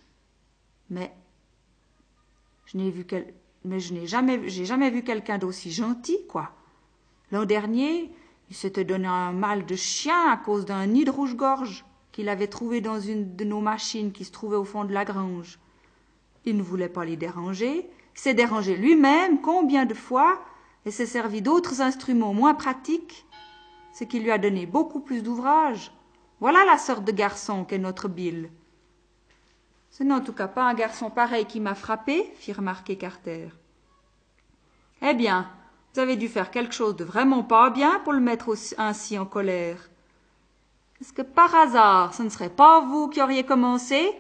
mais 0.89 1.13
je 2.67 2.78
n'ai 2.78 4.08
jamais, 4.08 4.89
vu 4.89 5.04
quelqu'un 5.04 5.38
d'aussi 5.38 5.71
gentil, 5.71 6.25
quoi. 6.28 6.51
L'an 7.32 7.45
dernier, 7.45 8.12
Il 8.49 8.56
s'était 8.56 8.86
donné 8.86 9.08
un 9.08 9.32
mal 9.32 9.65
de 9.65 9.75
chien 9.75 10.32
à 10.32 10.38
cause 10.38 10.65
d'un 10.65 10.86
nid 10.86 11.04
de 11.04 11.10
rouge-gorge 11.12 11.84
qu'il 12.12 12.30
avait 12.30 12.47
trouvé 12.47 12.80
dans 12.80 12.99
une 12.99 13.36
de 13.36 13.43
nos 13.43 13.60
machines 13.60 14.12
qui 14.12 14.23
se 14.23 14.32
trouvait 14.32 14.56
au 14.56 14.63
fond 14.63 14.86
de 14.86 14.93
la 14.93 15.04
grange. 15.04 15.60
Il 16.45 16.56
ne 16.56 16.62
voulait 16.62 16.88
pas 16.88 17.06
les 17.06 17.17
déranger, 17.17 17.89
s'est 18.15 18.34
dérangé 18.34 18.75
lui-même 18.75 19.41
combien 19.41 19.86
de 19.86 19.93
fois 19.93 20.39
et 20.86 20.91
s'est 20.91 21.06
servi 21.06 21.41
d'autres 21.41 21.82
instruments 21.82 22.34
moins 22.34 22.54
pratiques, 22.54 23.25
ce 23.93 24.04
qui 24.04 24.19
lui 24.19 24.32
a 24.32 24.38
donné 24.38 24.65
beaucoup 24.65 25.01
plus 25.01 25.21
d'ouvrage. 25.21 25.91
Voilà 26.39 26.65
la 26.65 26.78
sorte 26.78 27.04
de 27.04 27.12
garçon 27.12 27.65
qu'est 27.65 27.78
notre 27.78 28.08
Bill. 28.08 28.49
Ce 29.91 30.04
n'est 30.04 30.13
en 30.13 30.21
tout 30.21 30.34
cas 30.34 30.47
pas 30.47 30.63
un 30.63 30.73
garçon 30.73 31.10
pareil 31.10 31.45
qui 31.45 31.60
m'a 31.60 31.75
frappé, 31.75 32.32
fit 32.36 32.54
remarquer 32.54 32.97
Carter. 32.97 33.49
Eh 35.01 35.13
bien, 35.13 35.49
vous 35.93 35.99
avez 35.99 36.15
dû 36.15 36.28
faire 36.28 36.51
quelque 36.51 36.73
chose 36.73 36.95
de 36.95 37.04
vraiment 37.04 37.43
pas 37.43 37.69
bien 37.69 37.99
pour 37.99 38.13
le 38.13 38.19
mettre 38.19 38.54
ainsi 38.78 39.17
en 39.17 39.25
colère. 39.25 39.89
Est-ce 40.99 41.13
que 41.13 41.21
par 41.21 41.54
hasard, 41.56 42.13
ce 42.13 42.23
ne 42.23 42.30
serait 42.30 42.49
pas 42.49 42.82
vous 42.82 43.10
qui 43.10 43.21
auriez 43.21 43.45
commencé? 43.45 44.12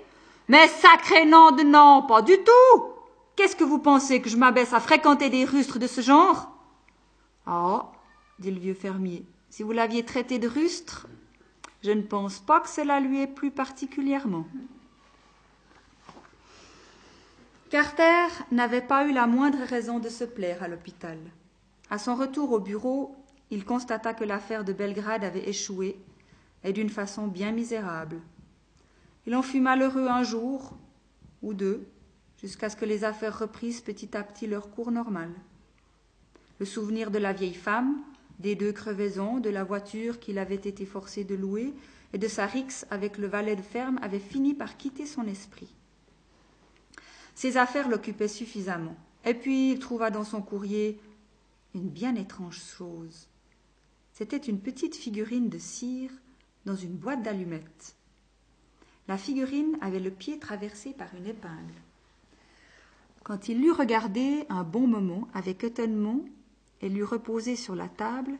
Mais 0.47 0.67
sacré 0.67 1.25
nom 1.25 1.51
de 1.51 1.63
nom, 1.63 2.03
pas 2.03 2.21
du 2.21 2.37
tout 2.37 2.94
Qu'est-ce 3.35 3.55
que 3.55 3.63
vous 3.63 3.79
pensez 3.79 4.21
que 4.21 4.29
je 4.29 4.37
m'abaisse 4.37 4.73
à 4.73 4.79
fréquenter 4.79 5.29
des 5.29 5.45
rustres 5.45 5.79
de 5.79 5.87
ce 5.87 6.01
genre? 6.01 6.51
Ah, 7.45 7.91
dit 8.39 8.51
le 8.51 8.59
vieux 8.59 8.73
fermier, 8.73 9.25
si 9.49 9.63
vous 9.63 9.71
l'aviez 9.71 10.03
traité 10.03 10.39
de 10.39 10.47
rustre, 10.47 11.07
je 11.83 11.91
ne 11.91 12.01
pense 12.01 12.39
pas 12.39 12.59
que 12.61 12.69
cela 12.69 12.99
lui 12.99 13.21
ait 13.21 13.27
plu 13.27 13.51
particulièrement. 13.51 14.47
Carter 17.69 18.27
n'avait 18.51 18.81
pas 18.81 19.07
eu 19.07 19.11
la 19.11 19.27
moindre 19.27 19.63
raison 19.65 19.99
de 19.99 20.09
se 20.09 20.23
plaire 20.23 20.63
à 20.63 20.67
l'hôpital. 20.67 21.17
À 21.89 21.97
son 21.97 22.15
retour 22.15 22.51
au 22.51 22.59
bureau, 22.59 23.15
il 23.51 23.65
constata 23.65 24.13
que 24.13 24.23
l'affaire 24.23 24.63
de 24.63 24.73
Belgrade 24.73 25.23
avait 25.23 25.49
échoué 25.49 25.99
et 26.63 26.73
d'une 26.73 26.89
façon 26.89 27.27
bien 27.27 27.51
misérable. 27.51 28.21
Il 29.27 29.35
en 29.35 29.41
fut 29.41 29.59
malheureux 29.59 30.07
un 30.07 30.23
jour 30.23 30.77
ou 31.41 31.53
deux, 31.53 31.87
jusqu'à 32.45 32.69
ce 32.69 32.75
que 32.75 32.85
les 32.85 33.03
affaires 33.03 33.39
reprissent 33.39 33.81
petit 33.81 34.15
à 34.15 34.21
petit 34.21 34.45
leur 34.45 34.69
cours 34.69 34.91
normal. 34.91 35.31
Le 36.59 36.65
souvenir 36.67 37.09
de 37.09 37.17
la 37.17 37.33
vieille 37.33 37.55
femme, 37.55 38.03
des 38.37 38.53
deux 38.53 38.71
crevaisons, 38.71 39.39
de 39.39 39.49
la 39.49 39.63
voiture 39.63 40.19
qu'il 40.19 40.37
avait 40.37 40.53
été 40.53 40.85
forcé 40.85 41.23
de 41.23 41.33
louer, 41.33 41.73
et 42.13 42.19
de 42.19 42.27
sa 42.27 42.45
rixe 42.45 42.85
avec 42.91 43.17
le 43.17 43.25
valet 43.25 43.55
de 43.55 43.63
ferme 43.63 43.97
avait 44.03 44.19
fini 44.19 44.53
par 44.53 44.77
quitter 44.77 45.07
son 45.07 45.25
esprit. 45.25 45.73
Ces 47.33 47.57
affaires 47.57 47.89
l'occupaient 47.89 48.27
suffisamment. 48.27 48.95
Et 49.25 49.33
puis 49.33 49.71
il 49.71 49.79
trouva 49.79 50.11
dans 50.11 50.23
son 50.23 50.43
courrier 50.43 50.99
une 51.73 51.89
bien 51.89 52.13
étrange 52.13 52.61
chose. 52.61 53.27
C'était 54.13 54.37
une 54.37 54.59
petite 54.59 54.95
figurine 54.95 55.49
de 55.49 55.57
cire 55.57 56.11
dans 56.65 56.75
une 56.75 56.95
boîte 56.95 57.23
d'allumettes. 57.23 57.95
La 59.07 59.17
figurine 59.17 59.79
avait 59.81 59.99
le 59.99 60.11
pied 60.11 60.37
traversé 60.37 60.93
par 60.93 61.15
une 61.15 61.25
épingle. 61.25 61.73
Quand 63.25 63.49
il 63.49 63.59
l'eut 63.59 63.71
regardée 63.71 64.45
un 64.49 64.63
bon 64.63 64.85
moment 64.85 65.27
avec 65.33 65.63
étonnement 65.63 66.23
et 66.79 66.89
l'eut 66.89 67.03
reposée 67.03 67.55
sur 67.55 67.73
la 67.73 67.89
table, 67.89 68.37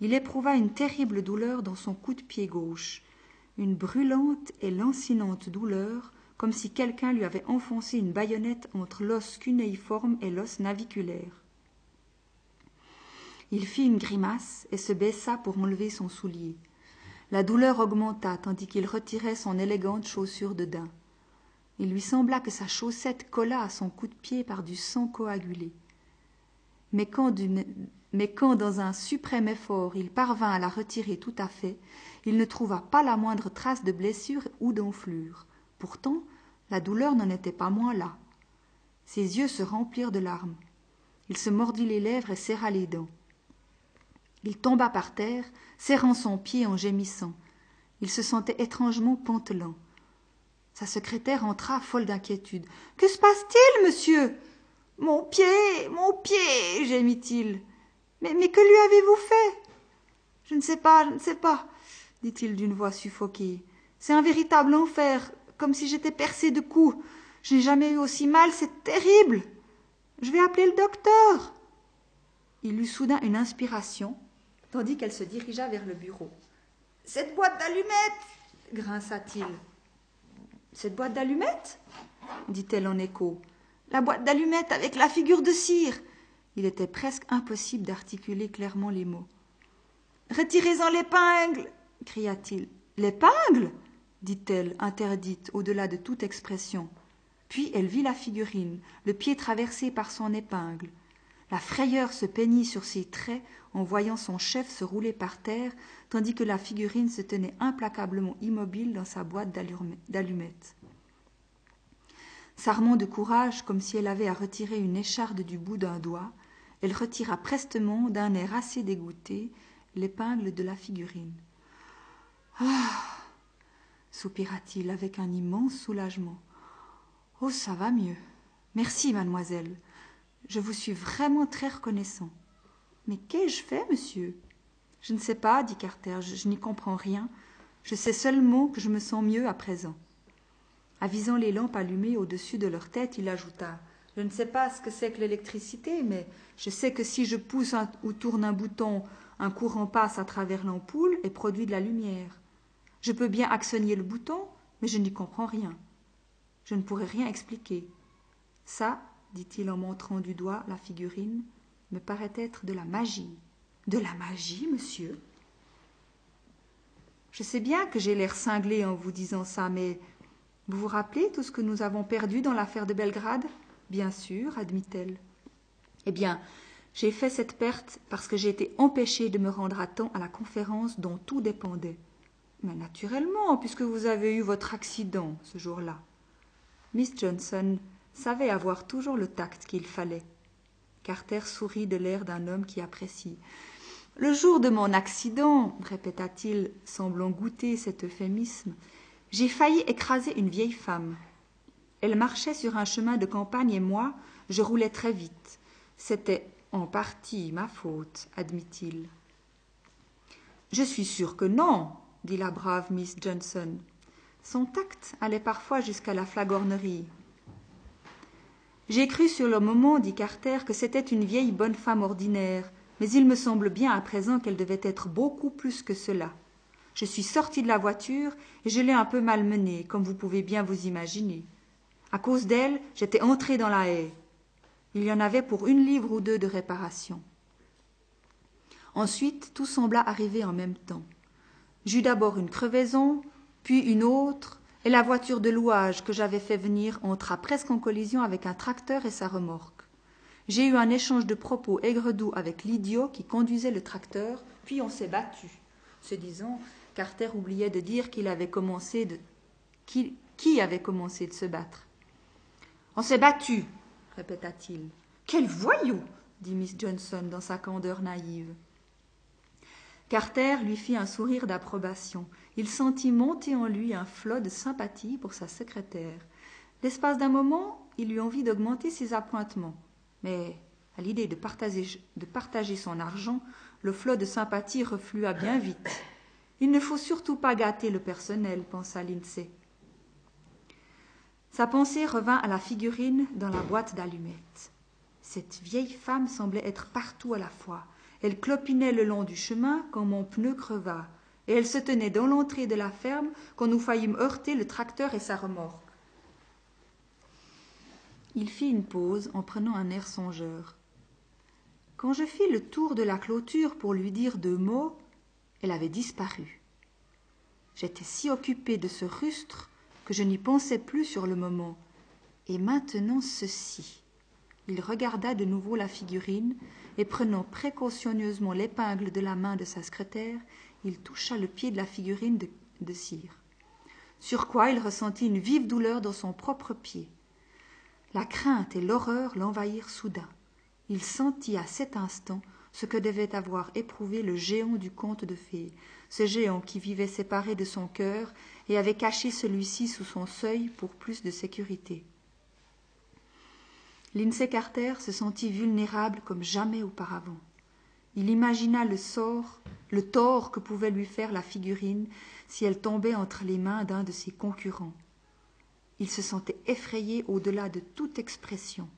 il 0.00 0.14
éprouva 0.14 0.54
une 0.54 0.70
terrible 0.70 1.22
douleur 1.22 1.64
dans 1.64 1.74
son 1.74 1.92
coup 1.92 2.14
de 2.14 2.22
pied 2.22 2.46
gauche, 2.46 3.02
une 3.58 3.74
brûlante 3.74 4.52
et 4.60 4.70
lancinante 4.70 5.48
douleur, 5.48 6.12
comme 6.36 6.52
si 6.52 6.70
quelqu'un 6.70 7.12
lui 7.12 7.24
avait 7.24 7.44
enfoncé 7.46 7.98
une 7.98 8.12
baïonnette 8.12 8.70
entre 8.74 9.02
l'os 9.02 9.38
cunéiforme 9.38 10.16
et 10.22 10.30
l'os 10.30 10.60
naviculaire. 10.60 11.42
Il 13.50 13.66
fit 13.66 13.86
une 13.86 13.98
grimace 13.98 14.68
et 14.70 14.76
se 14.76 14.92
baissa 14.92 15.36
pour 15.36 15.58
enlever 15.58 15.90
son 15.90 16.08
soulier. 16.08 16.54
La 17.32 17.42
douleur 17.42 17.80
augmenta 17.80 18.36
tandis 18.36 18.68
qu'il 18.68 18.86
retirait 18.86 19.34
son 19.34 19.58
élégante 19.58 20.06
chaussure 20.06 20.54
de 20.54 20.64
daim. 20.64 20.88
Il 21.78 21.90
lui 21.90 22.00
sembla 22.00 22.40
que 22.40 22.50
sa 22.50 22.66
chaussette 22.66 23.30
colla 23.30 23.62
à 23.62 23.68
son 23.68 23.88
coup 23.88 24.08
de 24.08 24.14
pied 24.14 24.44
par 24.44 24.62
du 24.62 24.76
sang 24.76 25.06
coagulé. 25.06 25.72
Mais 26.92 27.06
quand, 27.06 27.34
mais 28.12 28.32
quand, 28.32 28.56
dans 28.56 28.80
un 28.80 28.92
suprême 28.92 29.48
effort, 29.48 29.94
il 29.94 30.10
parvint 30.10 30.50
à 30.50 30.58
la 30.58 30.68
retirer 30.68 31.18
tout 31.18 31.34
à 31.38 31.48
fait, 31.48 31.78
il 32.24 32.36
ne 32.36 32.44
trouva 32.44 32.82
pas 32.90 33.02
la 33.02 33.16
moindre 33.16 33.50
trace 33.50 33.84
de 33.84 33.92
blessure 33.92 34.48
ou 34.60 34.72
d'enflure. 34.72 35.46
Pourtant, 35.78 36.22
la 36.70 36.80
douleur 36.80 37.14
n'en 37.14 37.30
était 37.30 37.52
pas 37.52 37.70
moins 37.70 37.94
là. 37.94 38.16
Ses 39.04 39.38
yeux 39.38 39.48
se 39.48 39.62
remplirent 39.62 40.12
de 40.12 40.18
larmes. 40.18 40.56
Il 41.28 41.36
se 41.36 41.50
mordit 41.50 41.86
les 41.86 42.00
lèvres 42.00 42.30
et 42.30 42.36
serra 42.36 42.70
les 42.70 42.86
dents. 42.86 43.08
Il 44.44 44.56
tomba 44.56 44.88
par 44.88 45.14
terre, 45.14 45.44
serrant 45.76 46.14
son 46.14 46.38
pied 46.38 46.66
en 46.66 46.76
gémissant. 46.76 47.32
Il 48.00 48.10
se 48.10 48.22
sentait 48.22 48.62
étrangement 48.62 49.16
pantelant. 49.16 49.74
Sa 50.78 50.86
secrétaire 50.86 51.44
entra, 51.44 51.80
folle 51.80 52.04
d'inquiétude. 52.04 52.64
Que 52.96 53.08
se 53.08 53.18
passe-t-il, 53.18 53.84
monsieur 53.84 54.36
Mon 54.98 55.24
pied, 55.24 55.88
mon 55.90 56.12
pied 56.12 56.86
gémit-il. 56.86 57.60
Mais, 58.20 58.32
mais 58.32 58.48
que 58.48 58.60
lui 58.60 58.76
avez-vous 58.86 59.16
fait 59.16 59.70
Je 60.44 60.54
ne 60.54 60.60
sais 60.60 60.76
pas, 60.76 61.04
je 61.06 61.14
ne 61.14 61.18
sais 61.18 61.34
pas, 61.34 61.66
dit-il 62.22 62.54
d'une 62.54 62.74
voix 62.74 62.92
suffoquée. 62.92 63.60
C'est 63.98 64.12
un 64.12 64.22
véritable 64.22 64.72
enfer, 64.72 65.32
comme 65.56 65.74
si 65.74 65.88
j'étais 65.88 66.12
percé 66.12 66.52
de 66.52 66.60
coups. 66.60 66.96
Je 67.42 67.56
n'ai 67.56 67.60
jamais 67.60 67.90
eu 67.90 67.98
aussi 67.98 68.28
mal, 68.28 68.52
c'est 68.52 68.84
terrible. 68.84 69.42
Je 70.22 70.30
vais 70.30 70.38
appeler 70.38 70.66
le 70.66 70.76
docteur. 70.76 71.54
Il 72.62 72.80
eut 72.80 72.86
soudain 72.86 73.18
une 73.22 73.34
inspiration 73.34 74.16
tandis 74.70 74.96
qu'elle 74.96 75.12
se 75.12 75.24
dirigea 75.24 75.66
vers 75.66 75.84
le 75.84 75.94
bureau. 75.94 76.30
Cette 77.04 77.34
boîte 77.34 77.58
d'allumettes 77.58 78.74
grinça-t-il. 78.74 79.46
Cette 80.78 80.94
boîte 80.94 81.12
d'allumettes 81.12 81.80
dit-elle 82.48 82.86
en 82.86 82.98
écho. 82.98 83.40
La 83.90 84.00
boîte 84.00 84.22
d'allumettes 84.22 84.70
avec 84.70 84.94
la 84.94 85.08
figure 85.08 85.42
de 85.42 85.50
cire. 85.50 85.98
Il 86.54 86.64
était 86.66 86.86
presque 86.86 87.24
impossible 87.30 87.84
d'articuler 87.84 88.48
clairement 88.48 88.90
les 88.90 89.04
mots. 89.04 89.26
Retirez-en 90.30 90.88
l'épingle 90.90 91.68
cria-t-il. 92.06 92.68
L'épingle 92.96 93.72
dit-elle, 94.22 94.76
interdite 94.78 95.50
au-delà 95.52 95.88
de 95.88 95.96
toute 95.96 96.22
expression. 96.22 96.88
Puis 97.48 97.72
elle 97.74 97.88
vit 97.88 98.04
la 98.04 98.14
figurine, 98.14 98.78
le 99.04 99.14
pied 99.14 99.34
traversé 99.34 99.90
par 99.90 100.12
son 100.12 100.32
épingle. 100.32 100.90
La 101.50 101.58
frayeur 101.58 102.12
se 102.12 102.26
peignit 102.26 102.64
sur 102.64 102.84
ses 102.84 103.04
traits 103.04 103.42
en 103.74 103.82
voyant 103.82 104.16
son 104.16 104.38
chef 104.38 104.68
se 104.68 104.84
rouler 104.84 105.12
par 105.12 105.38
terre, 105.38 105.72
tandis 106.10 106.34
que 106.34 106.44
la 106.44 106.58
figurine 106.58 107.08
se 107.08 107.22
tenait 107.22 107.54
implacablement 107.60 108.36
immobile 108.40 108.92
dans 108.92 109.04
sa 109.04 109.24
boîte 109.24 109.52
d'allumettes. 110.08 110.76
S'armant 112.56 112.96
de 112.96 113.04
courage 113.04 113.62
comme 113.62 113.80
si 113.80 113.96
elle 113.96 114.08
avait 114.08 114.28
à 114.28 114.34
retirer 114.34 114.78
une 114.78 114.96
écharde 114.96 115.42
du 115.42 115.58
bout 115.58 115.76
d'un 115.76 115.98
doigt, 115.98 116.32
elle 116.82 116.92
retira 116.92 117.36
prestement, 117.36 118.10
d'un 118.10 118.34
air 118.34 118.54
assez 118.54 118.82
dégoûté, 118.82 119.50
l'épingle 119.94 120.52
de 120.52 120.62
la 120.62 120.76
figurine. 120.76 121.34
Ah 122.58 123.04
soupira-t-il 124.10 124.90
avec 124.90 125.20
un 125.20 125.30
immense 125.32 125.74
soulagement. 125.74 126.38
Oh, 127.40 127.50
ça 127.50 127.74
va 127.74 127.92
mieux. 127.92 128.16
Merci, 128.74 129.12
mademoiselle. 129.12 129.76
Je 130.48 130.60
vous 130.60 130.72
suis 130.72 130.92
vraiment 130.92 131.46
très 131.46 131.68
reconnaissant. 131.68 132.30
Mais 133.06 133.16
qu'ai-je 133.16 133.62
fait, 133.62 133.86
monsieur? 133.90 134.36
Je 135.00 135.12
ne 135.12 135.18
sais 135.18 135.34
pas, 135.34 135.62
dit 135.62 135.76
Carter, 135.76 136.20
je, 136.20 136.48
n'y 136.48 136.58
comprends 136.58 136.96
rien. 136.96 137.28
Je 137.82 137.94
sais 137.94 138.12
seulement 138.12 138.68
que 138.68 138.80
je 138.80 138.88
me 138.88 138.98
sens 138.98 139.24
mieux 139.24 139.48
à 139.48 139.54
présent. 139.54 139.96
Avisant 141.00 141.36
les 141.36 141.52
lampes 141.52 141.76
allumées 141.76 142.16
au-dessus 142.16 142.58
de 142.58 142.66
leur 142.66 142.90
tête, 142.90 143.18
il 143.18 143.28
ajouta 143.28 143.78
Je 144.16 144.22
ne 144.22 144.30
sais 144.30 144.46
pas 144.46 144.68
ce 144.68 144.80
que 144.80 144.90
c'est 144.90 145.12
que 145.12 145.20
l'électricité, 145.20 146.02
mais 146.02 146.26
je 146.56 146.70
sais 146.70 146.92
que 146.92 147.04
si 147.04 147.24
je 147.24 147.36
pousse 147.36 147.74
ou 148.02 148.12
tourne 148.12 148.44
un 148.44 148.52
bouton, 148.52 149.04
un 149.38 149.50
courant 149.50 149.86
passe 149.86 150.18
à 150.18 150.24
travers 150.24 150.64
l'ampoule 150.64 151.18
et 151.22 151.30
produit 151.30 151.66
de 151.66 151.70
la 151.70 151.80
lumière. 151.80 152.40
Je 153.00 153.12
peux 153.12 153.28
bien 153.28 153.48
actionner 153.48 153.94
le 153.94 154.02
bouton, 154.02 154.48
mais 154.82 154.88
je 154.88 154.98
n'y 154.98 155.12
comprends 155.12 155.46
rien. 155.46 155.76
Je 156.64 156.74
ne 156.74 156.82
pourrais 156.82 157.04
rien 157.06 157.26
expliquer. 157.26 157.88
Ça, 158.64 159.00
dit-il 159.34 159.70
en 159.70 159.76
montrant 159.76 160.20
du 160.20 160.34
doigt 160.34 160.64
la 160.68 160.76
figurine, 160.76 161.42
me 161.92 161.98
paraît 161.98 162.32
être 162.36 162.66
de 162.66 162.72
la 162.72 162.84
magie. 162.84 163.30
De 163.86 163.98
la 163.98 164.14
magie, 164.14 164.68
monsieur? 164.70 165.18
Je 167.32 167.42
sais 167.42 167.60
bien 167.60 167.86
que 167.86 167.98
j'ai 167.98 168.14
l'air 168.14 168.34
cinglé 168.34 168.84
en 168.84 168.94
vous 168.94 169.12
disant 169.12 169.44
ça, 169.44 169.68
mais 169.68 170.00
vous 170.66 170.78
vous 170.78 170.86
rappelez 170.86 171.30
tout 171.32 171.42
ce 171.42 171.50
que 171.50 171.62
nous 171.62 171.82
avons 171.82 172.04
perdu 172.04 172.42
dans 172.42 172.52
l'affaire 172.52 172.86
de 172.86 172.94
Belgrade? 172.94 173.44
Bien 173.90 174.10
sûr, 174.10 174.58
admit-elle. 174.58 175.16
Eh 176.04 176.12
bien, 176.12 176.40
j'ai 176.94 177.12
fait 177.12 177.30
cette 177.30 177.56
perte 177.56 178.00
parce 178.10 178.28
que 178.28 178.36
j'ai 178.36 178.48
été 178.48 178.74
empêchée 178.76 179.28
de 179.28 179.38
me 179.38 179.50
rendre 179.50 179.80
à 179.80 179.86
temps 179.86 180.10
à 180.14 180.18
la 180.18 180.28
conférence 180.28 181.00
dont 181.00 181.18
tout 181.26 181.40
dépendait. 181.40 181.96
Mais 182.62 182.74
naturellement, 182.74 183.56
puisque 183.56 183.82
vous 183.82 184.06
avez 184.06 184.34
eu 184.34 184.40
votre 184.42 184.74
accident 184.74 185.36
ce 185.42 185.58
jour-là. 185.58 186.00
Miss 186.92 187.12
Johnson 187.16 187.78
savait 188.18 188.50
avoir 188.50 188.86
toujours 188.86 189.16
le 189.16 189.28
tact 189.28 189.64
qu'il 189.64 189.86
fallait. 189.86 190.24
Carter 191.04 191.40
sourit 191.40 191.86
de 191.86 191.96
l'air 191.96 192.24
d'un 192.24 192.48
homme 192.48 192.66
qui 192.66 192.80
apprécie. 192.80 193.38
Le 194.16 194.34
jour 194.34 194.58
de 194.58 194.68
mon 194.68 194.92
accident, 194.92 195.78
répéta-t-il, 195.82 196.72
semblant 196.84 197.30
goûter 197.30 197.76
cet 197.76 198.02
euphémisme, 198.02 198.74
j'ai 199.30 199.48
failli 199.48 199.80
écraser 199.86 200.36
une 200.36 200.48
vieille 200.48 200.72
femme. 200.72 201.16
Elle 202.00 202.16
marchait 202.16 202.54
sur 202.54 202.76
un 202.76 202.84
chemin 202.84 203.16
de 203.16 203.26
campagne 203.26 203.72
et 203.72 203.80
moi, 203.80 204.14
je 204.50 204.62
roulais 204.62 204.90
très 204.90 205.12
vite. 205.12 205.60
C'était 205.96 206.48
en 206.72 206.86
partie 206.86 207.52
ma 207.52 207.68
faute, 207.68 208.28
admit-il. 208.36 209.08
Je 210.72 210.82
suis 210.82 211.04
sûr 211.04 211.36
que 211.36 211.44
non, 211.44 211.92
dit 212.24 212.36
la 212.36 212.50
brave 212.50 212.90
Miss 212.92 213.16
Johnson. 213.20 213.78
Son 214.42 214.64
tact 214.64 215.14
allait 215.20 215.40
parfois 215.40 215.80
jusqu'à 215.80 216.14
la 216.14 216.26
flagornerie. 216.26 217.06
J'ai 218.88 219.06
cru 219.06 219.28
sur 219.28 219.48
le 219.48 219.60
moment, 219.60 219.98
dit 219.98 220.14
Carter, 220.14 220.58
que 220.64 220.72
c'était 220.72 221.00
une 221.00 221.24
vieille 221.24 221.52
bonne 221.52 221.74
femme 221.74 222.02
ordinaire, 222.02 222.72
mais 223.00 223.10
il 223.10 223.26
me 223.26 223.34
semble 223.34 223.68
bien 223.68 223.92
à 223.92 224.00
présent 224.00 224.38
qu'elle 224.38 224.56
devait 224.56 224.80
être 224.82 225.08
beaucoup 225.08 225.50
plus 225.50 225.82
que 225.82 225.92
cela. 225.92 226.32
Je 226.94 227.04
suis 227.04 227.22
sorti 227.22 227.62
de 227.62 227.68
la 227.68 227.76
voiture 227.76 228.32
et 228.64 228.70
je 228.70 228.80
l'ai 228.80 228.92
un 228.92 229.04
peu 229.04 229.20
malmenée, 229.20 229.84
comme 229.84 230.04
vous 230.04 230.14
pouvez 230.14 230.42
bien 230.42 230.62
vous 230.62 230.86
imaginer. 230.86 231.44
À 232.12 232.18
cause 232.18 232.46
d'elle, 232.46 232.80
j'étais 232.94 233.20
entré 233.20 233.58
dans 233.58 233.68
la 233.68 233.88
haie. 233.88 234.12
Il 234.94 235.04
y 235.04 235.12
en 235.12 235.20
avait 235.20 235.42
pour 235.42 235.66
une 235.66 235.84
livre 235.84 236.10
ou 236.10 236.22
deux 236.22 236.38
de 236.38 236.46
réparation. 236.46 237.20
Ensuite, 238.94 239.52
tout 239.52 239.66
sembla 239.66 240.00
arriver 240.00 240.44
en 240.44 240.54
même 240.54 240.74
temps. 240.74 241.04
J'eus 241.84 242.02
d'abord 242.02 242.38
une 242.38 242.50
crevaison, 242.50 243.20
puis 243.62 243.80
une 243.80 244.02
autre, 244.02 244.60
et 244.88 244.90
la 244.90 245.02
voiture 245.02 245.40
de 245.40 245.50
louage 245.50 246.02
que 246.02 246.14
j'avais 246.14 246.38
fait 246.38 246.56
venir 246.56 246.98
entra 247.02 247.36
presque 247.36 247.70
en 247.70 247.78
collision 247.78 248.22
avec 248.22 248.46
un 248.46 248.54
tracteur 248.54 249.04
et 249.04 249.10
sa 249.10 249.28
remorque. 249.28 249.82
J'ai 250.48 250.66
eu 250.66 250.76
un 250.76 250.88
échange 250.88 251.26
de 251.26 251.34
propos 251.34 251.78
aigre-doux 251.82 252.32
avec 252.34 252.64
l'idiot 252.64 253.08
qui 253.08 253.22
conduisait 253.22 253.70
le 253.70 253.82
tracteur, 253.82 254.42
puis 254.64 254.80
on 254.80 254.88
s'est 254.88 255.06
battu. 255.06 255.50
Se 256.00 256.14
disant, 256.14 256.58
Carter 256.94 257.28
oubliait 257.34 257.68
de 257.68 257.80
dire 257.80 258.08
qu'il 258.08 258.28
avait 258.28 258.48
commencé 258.48 259.04
de. 259.04 259.18
Qui, 259.84 260.16
qui 260.38 260.58
avait 260.58 260.80
commencé 260.80 261.26
de 261.26 261.34
se 261.34 261.44
battre 261.44 261.86
On 262.96 263.02
s'est 263.02 263.18
battu, 263.18 263.66
répéta-t-il. 264.16 264.88
Quel 265.26 265.44
voyou 265.44 266.00
dit 266.40 266.54
Miss 266.54 266.76
Johnson 266.78 267.24
dans 267.30 267.42
sa 267.42 267.58
candeur 267.58 268.00
naïve. 268.00 268.54
Carter 270.08 270.56
lui 270.64 270.78
fit 270.78 270.96
un 270.96 271.04
sourire 271.04 271.46
d'approbation. 271.46 272.24
Il 272.58 272.68
sentit 272.68 273.12
monter 273.12 273.54
en 273.54 273.66
lui 273.68 273.94
un 273.94 274.04
flot 274.04 274.40
de 274.40 274.48
sympathie 274.48 275.16
pour 275.16 275.32
sa 275.32 275.46
secrétaire. 275.46 276.18
L'espace 276.82 277.16
d'un 277.16 277.28
moment, 277.28 277.88
il 277.98 278.10
eut 278.10 278.20
envie 278.20 278.42
d'augmenter 278.42 278.90
ses 278.90 279.14
appointements. 279.14 279.76
Mais, 280.24 280.56
à 280.98 281.02
l'idée 281.02 281.28
de 281.28 281.36
partager, 281.36 282.76
son 282.76 282.98
argent, 282.98 283.40
le 283.82 283.92
flot 283.92 284.16
de 284.16 284.24
sympathie 284.24 284.82
reflua 284.82 285.34
bien 285.34 285.56
vite. 285.56 286.02
Il 286.58 286.72
ne 286.72 286.80
faut 286.80 286.96
surtout 286.96 287.36
pas 287.36 287.54
gâter 287.54 287.90
le 287.90 288.00
personnel, 288.00 288.64
pensa 288.64 289.04
Lindsay. 289.04 289.52
Sa 291.52 291.68
pensée 291.68 292.06
revint 292.06 292.38
à 292.38 292.48
la 292.48 292.58
figurine 292.58 293.26
dans 293.36 293.50
la 293.50 293.62
boîte 293.62 293.94
d'allumettes. 293.94 294.72
Cette 295.22 295.60
vieille 295.62 295.92
femme 295.92 296.26
semblait 296.26 296.66
être 296.66 296.86
partout 296.86 297.34
à 297.34 297.38
la 297.38 297.50
fois. 297.50 297.84
Elle 298.20 298.40
clopinait 298.40 298.90
le 298.90 299.04
long 299.04 299.22
du 299.22 299.36
chemin 299.36 299.86
quand 299.92 300.04
mon 300.04 300.24
pneu 300.24 300.54
creva, 300.54 301.06
et 301.48 301.54
elle 301.54 301.66
se 301.66 301.78
tenait 301.78 302.10
dans 302.10 302.26
l'entrée 302.26 302.66
de 302.66 302.74
la 302.74 302.90
ferme 302.90 303.30
quand 303.56 303.66
nous 303.66 303.80
faillîmes 303.80 304.16
heurter 304.16 304.54
le 304.54 304.66
tracteur 304.66 305.14
et 305.14 305.18
sa 305.18 305.34
remorque. 305.34 305.82
Il 308.34 308.50
fit 308.50 308.68
une 308.68 308.84
pause 308.84 309.30
en 309.34 309.42
prenant 309.42 309.74
un 309.74 309.90
air 309.90 310.06
songeur. 310.06 310.76
Quand 311.96 312.12
je 312.12 312.26
fis 312.26 312.48
le 312.52 312.60
tour 312.60 312.94
de 312.94 313.02
la 313.02 313.18
clôture 313.18 313.76
pour 313.76 313.94
lui 313.94 314.12
dire 314.12 314.36
deux 314.36 314.58
mots, 314.58 314.96
elle 315.62 315.72
avait 315.72 315.88
disparu. 315.88 316.60
J'étais 317.74 318.04
si 318.04 318.30
occupé 318.30 318.76
de 318.76 318.86
ce 318.86 319.06
rustre 319.06 319.70
que 320.04 320.14
je 320.14 320.22
n'y 320.22 320.38
pensais 320.38 320.78
plus 320.78 321.04
sur 321.04 321.26
le 321.26 321.34
moment. 321.34 321.76
Et 322.46 322.58
maintenant 322.58 323.20
ceci. 323.20 324.02
Il 324.68 324.80
regarda 324.80 325.34
de 325.34 325.44
nouveau 325.46 325.76
la 325.76 325.88
figurine, 325.88 326.54
et 326.98 327.04
prenant 327.04 327.44
précautionneusement 327.44 328.52
l'épingle 328.52 329.10
de 329.10 329.20
la 329.20 329.34
main 329.34 329.56
de 329.56 329.64
sa 329.64 329.82
secrétaire, 329.82 330.38
il 330.84 330.98
toucha 330.98 331.36
le 331.36 331.46
pied 331.46 331.70
de 331.70 331.76
la 331.76 331.86
figurine 331.86 332.38
de, 332.80 332.92
cire. 332.92 333.36
Sur 334.20 334.46
quoi 334.46 334.70
il 334.70 334.78
ressentit 334.78 335.26
une 335.26 335.38
vive 335.38 335.66
douleur 335.66 336.00
dans 336.00 336.12
son 336.12 336.32
propre 336.32 336.74
pied. 336.74 337.08
La 338.14 338.24
crainte 338.24 338.76
et 338.76 338.80
l'horreur 338.80 339.36
l'envahirent 339.36 339.90
soudain. 339.90 340.28
Il 340.88 341.02
sentit 341.02 341.56
à 341.56 341.66
cet 341.66 341.96
instant 341.96 342.40
ce 342.72 342.86
que 342.86 342.96
devait 342.96 343.34
avoir 343.34 343.70
éprouvé 343.74 344.22
le 344.22 344.36
géant 344.36 344.76
du 344.76 344.90
conte 344.90 345.24
de 345.24 345.34
fées, 345.34 345.72
ce 346.10 346.26
géant 346.26 346.60
qui 346.60 346.78
vivait 346.78 347.06
séparé 347.06 347.54
de 347.54 347.64
son 347.64 347.86
cœur 347.88 348.32
et 348.68 348.78
avait 348.78 348.94
caché 348.94 349.30
celui-ci 349.30 349.88
sous 349.88 350.04
son 350.04 350.26
seuil 350.26 350.68
pour 350.68 350.90
plus 350.90 351.22
de 351.22 351.30
sécurité. 351.30 352.04
Lindsay 354.14 354.48
Carter 354.48 354.94
se 355.00 355.12
sentit 355.12 355.50
vulnérable 355.50 356.22
comme 356.24 356.42
jamais 356.42 356.82
auparavant. 356.82 357.36
Il 358.16 358.30
imagina 358.30 358.84
le 358.84 358.96
sort, 358.96 359.60
le 359.90 360.08
tort 360.10 360.50
que 360.50 360.60
pouvait 360.60 360.90
lui 360.90 361.06
faire 361.06 361.32
la 361.32 361.42
figurine 361.42 362.06
si 362.46 362.64
elle 362.64 362.80
tombait 362.80 363.14
entre 363.14 363.44
les 363.44 363.58
mains 363.58 363.84
d'un 363.84 364.04
de 364.04 364.12
ses 364.12 364.30
concurrents. 364.30 364.92
Il 365.98 366.10
se 366.10 366.22
sentait 366.22 366.58
effrayé 366.66 367.24
au-delà 367.26 367.68
de 367.68 367.80
toute 367.80 368.18
expression. 368.18 368.88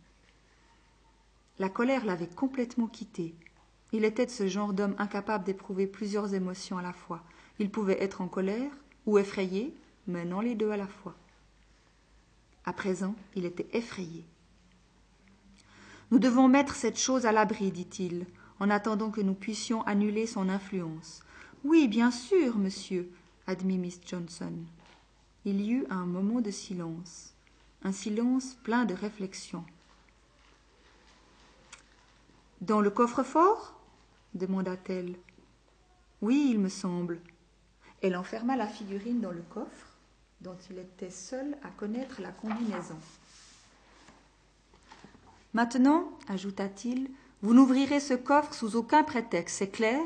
La 1.58 1.68
colère 1.68 2.04
l'avait 2.04 2.26
complètement 2.26 2.86
quitté. 2.86 3.34
Il 3.92 4.04
était 4.04 4.26
de 4.26 4.30
ce 4.30 4.46
genre 4.46 4.72
d'homme 4.72 4.94
incapable 4.98 5.44
d'éprouver 5.44 5.86
plusieurs 5.86 6.34
émotions 6.34 6.78
à 6.78 6.82
la 6.82 6.92
fois. 6.92 7.22
Il 7.58 7.70
pouvait 7.70 8.02
être 8.02 8.20
en 8.20 8.28
colère 8.28 8.70
ou 9.06 9.18
effrayé, 9.18 9.74
mais 10.06 10.24
non 10.24 10.40
les 10.40 10.54
deux 10.54 10.70
à 10.70 10.76
la 10.76 10.86
fois. 10.86 11.14
À 12.64 12.72
présent, 12.72 13.14
il 13.34 13.44
était 13.44 13.68
effrayé. 13.72 14.24
Nous 16.10 16.18
devons 16.18 16.48
mettre 16.48 16.74
cette 16.74 16.98
chose 16.98 17.26
à 17.26 17.32
l'abri, 17.32 17.70
dit-il, 17.70 18.26
en 18.60 18.70
attendant 18.70 19.10
que 19.10 19.22
nous 19.22 19.34
puissions 19.34 19.82
annuler 19.86 20.26
son 20.26 20.48
influence. 20.48 21.22
Oui, 21.64 21.88
bien 21.88 22.10
sûr, 22.10 22.58
monsieur, 22.58 23.10
admit 23.46 23.78
Miss 23.78 24.00
Johnson. 24.06 24.52
Il 25.44 25.60
y 25.62 25.72
eut 25.72 25.86
un 25.88 26.04
moment 26.04 26.42
de 26.42 26.50
silence, 26.50 27.34
un 27.82 27.92
silence 27.92 28.56
plein 28.62 28.84
de 28.84 28.94
réflexion. 28.94 29.64
Dans 32.60 32.80
le 32.80 32.90
coffre-fort? 32.90 33.74
demanda-t-elle. 34.34 35.16
Oui, 36.20 36.50
il 36.50 36.60
me 36.60 36.68
semble. 36.68 37.20
Elle 38.02 38.16
enferma 38.16 38.56
la 38.56 38.66
figurine 38.66 39.20
dans 39.20 39.32
le 39.32 39.42
coffre, 39.42 39.96
dont 40.42 40.56
il 40.70 40.78
était 40.78 41.10
seul 41.10 41.56
à 41.64 41.70
connaître 41.70 42.20
la 42.20 42.30
combinaison. 42.30 42.98
Maintenant, 45.52 46.10
ajouta-t-il, 46.28 47.10
vous 47.42 47.54
n'ouvrirez 47.54 48.00
ce 48.00 48.14
coffre 48.14 48.52
sous 48.52 48.76
aucun 48.76 49.02
prétexte, 49.02 49.56
c'est 49.58 49.70
clair? 49.70 50.02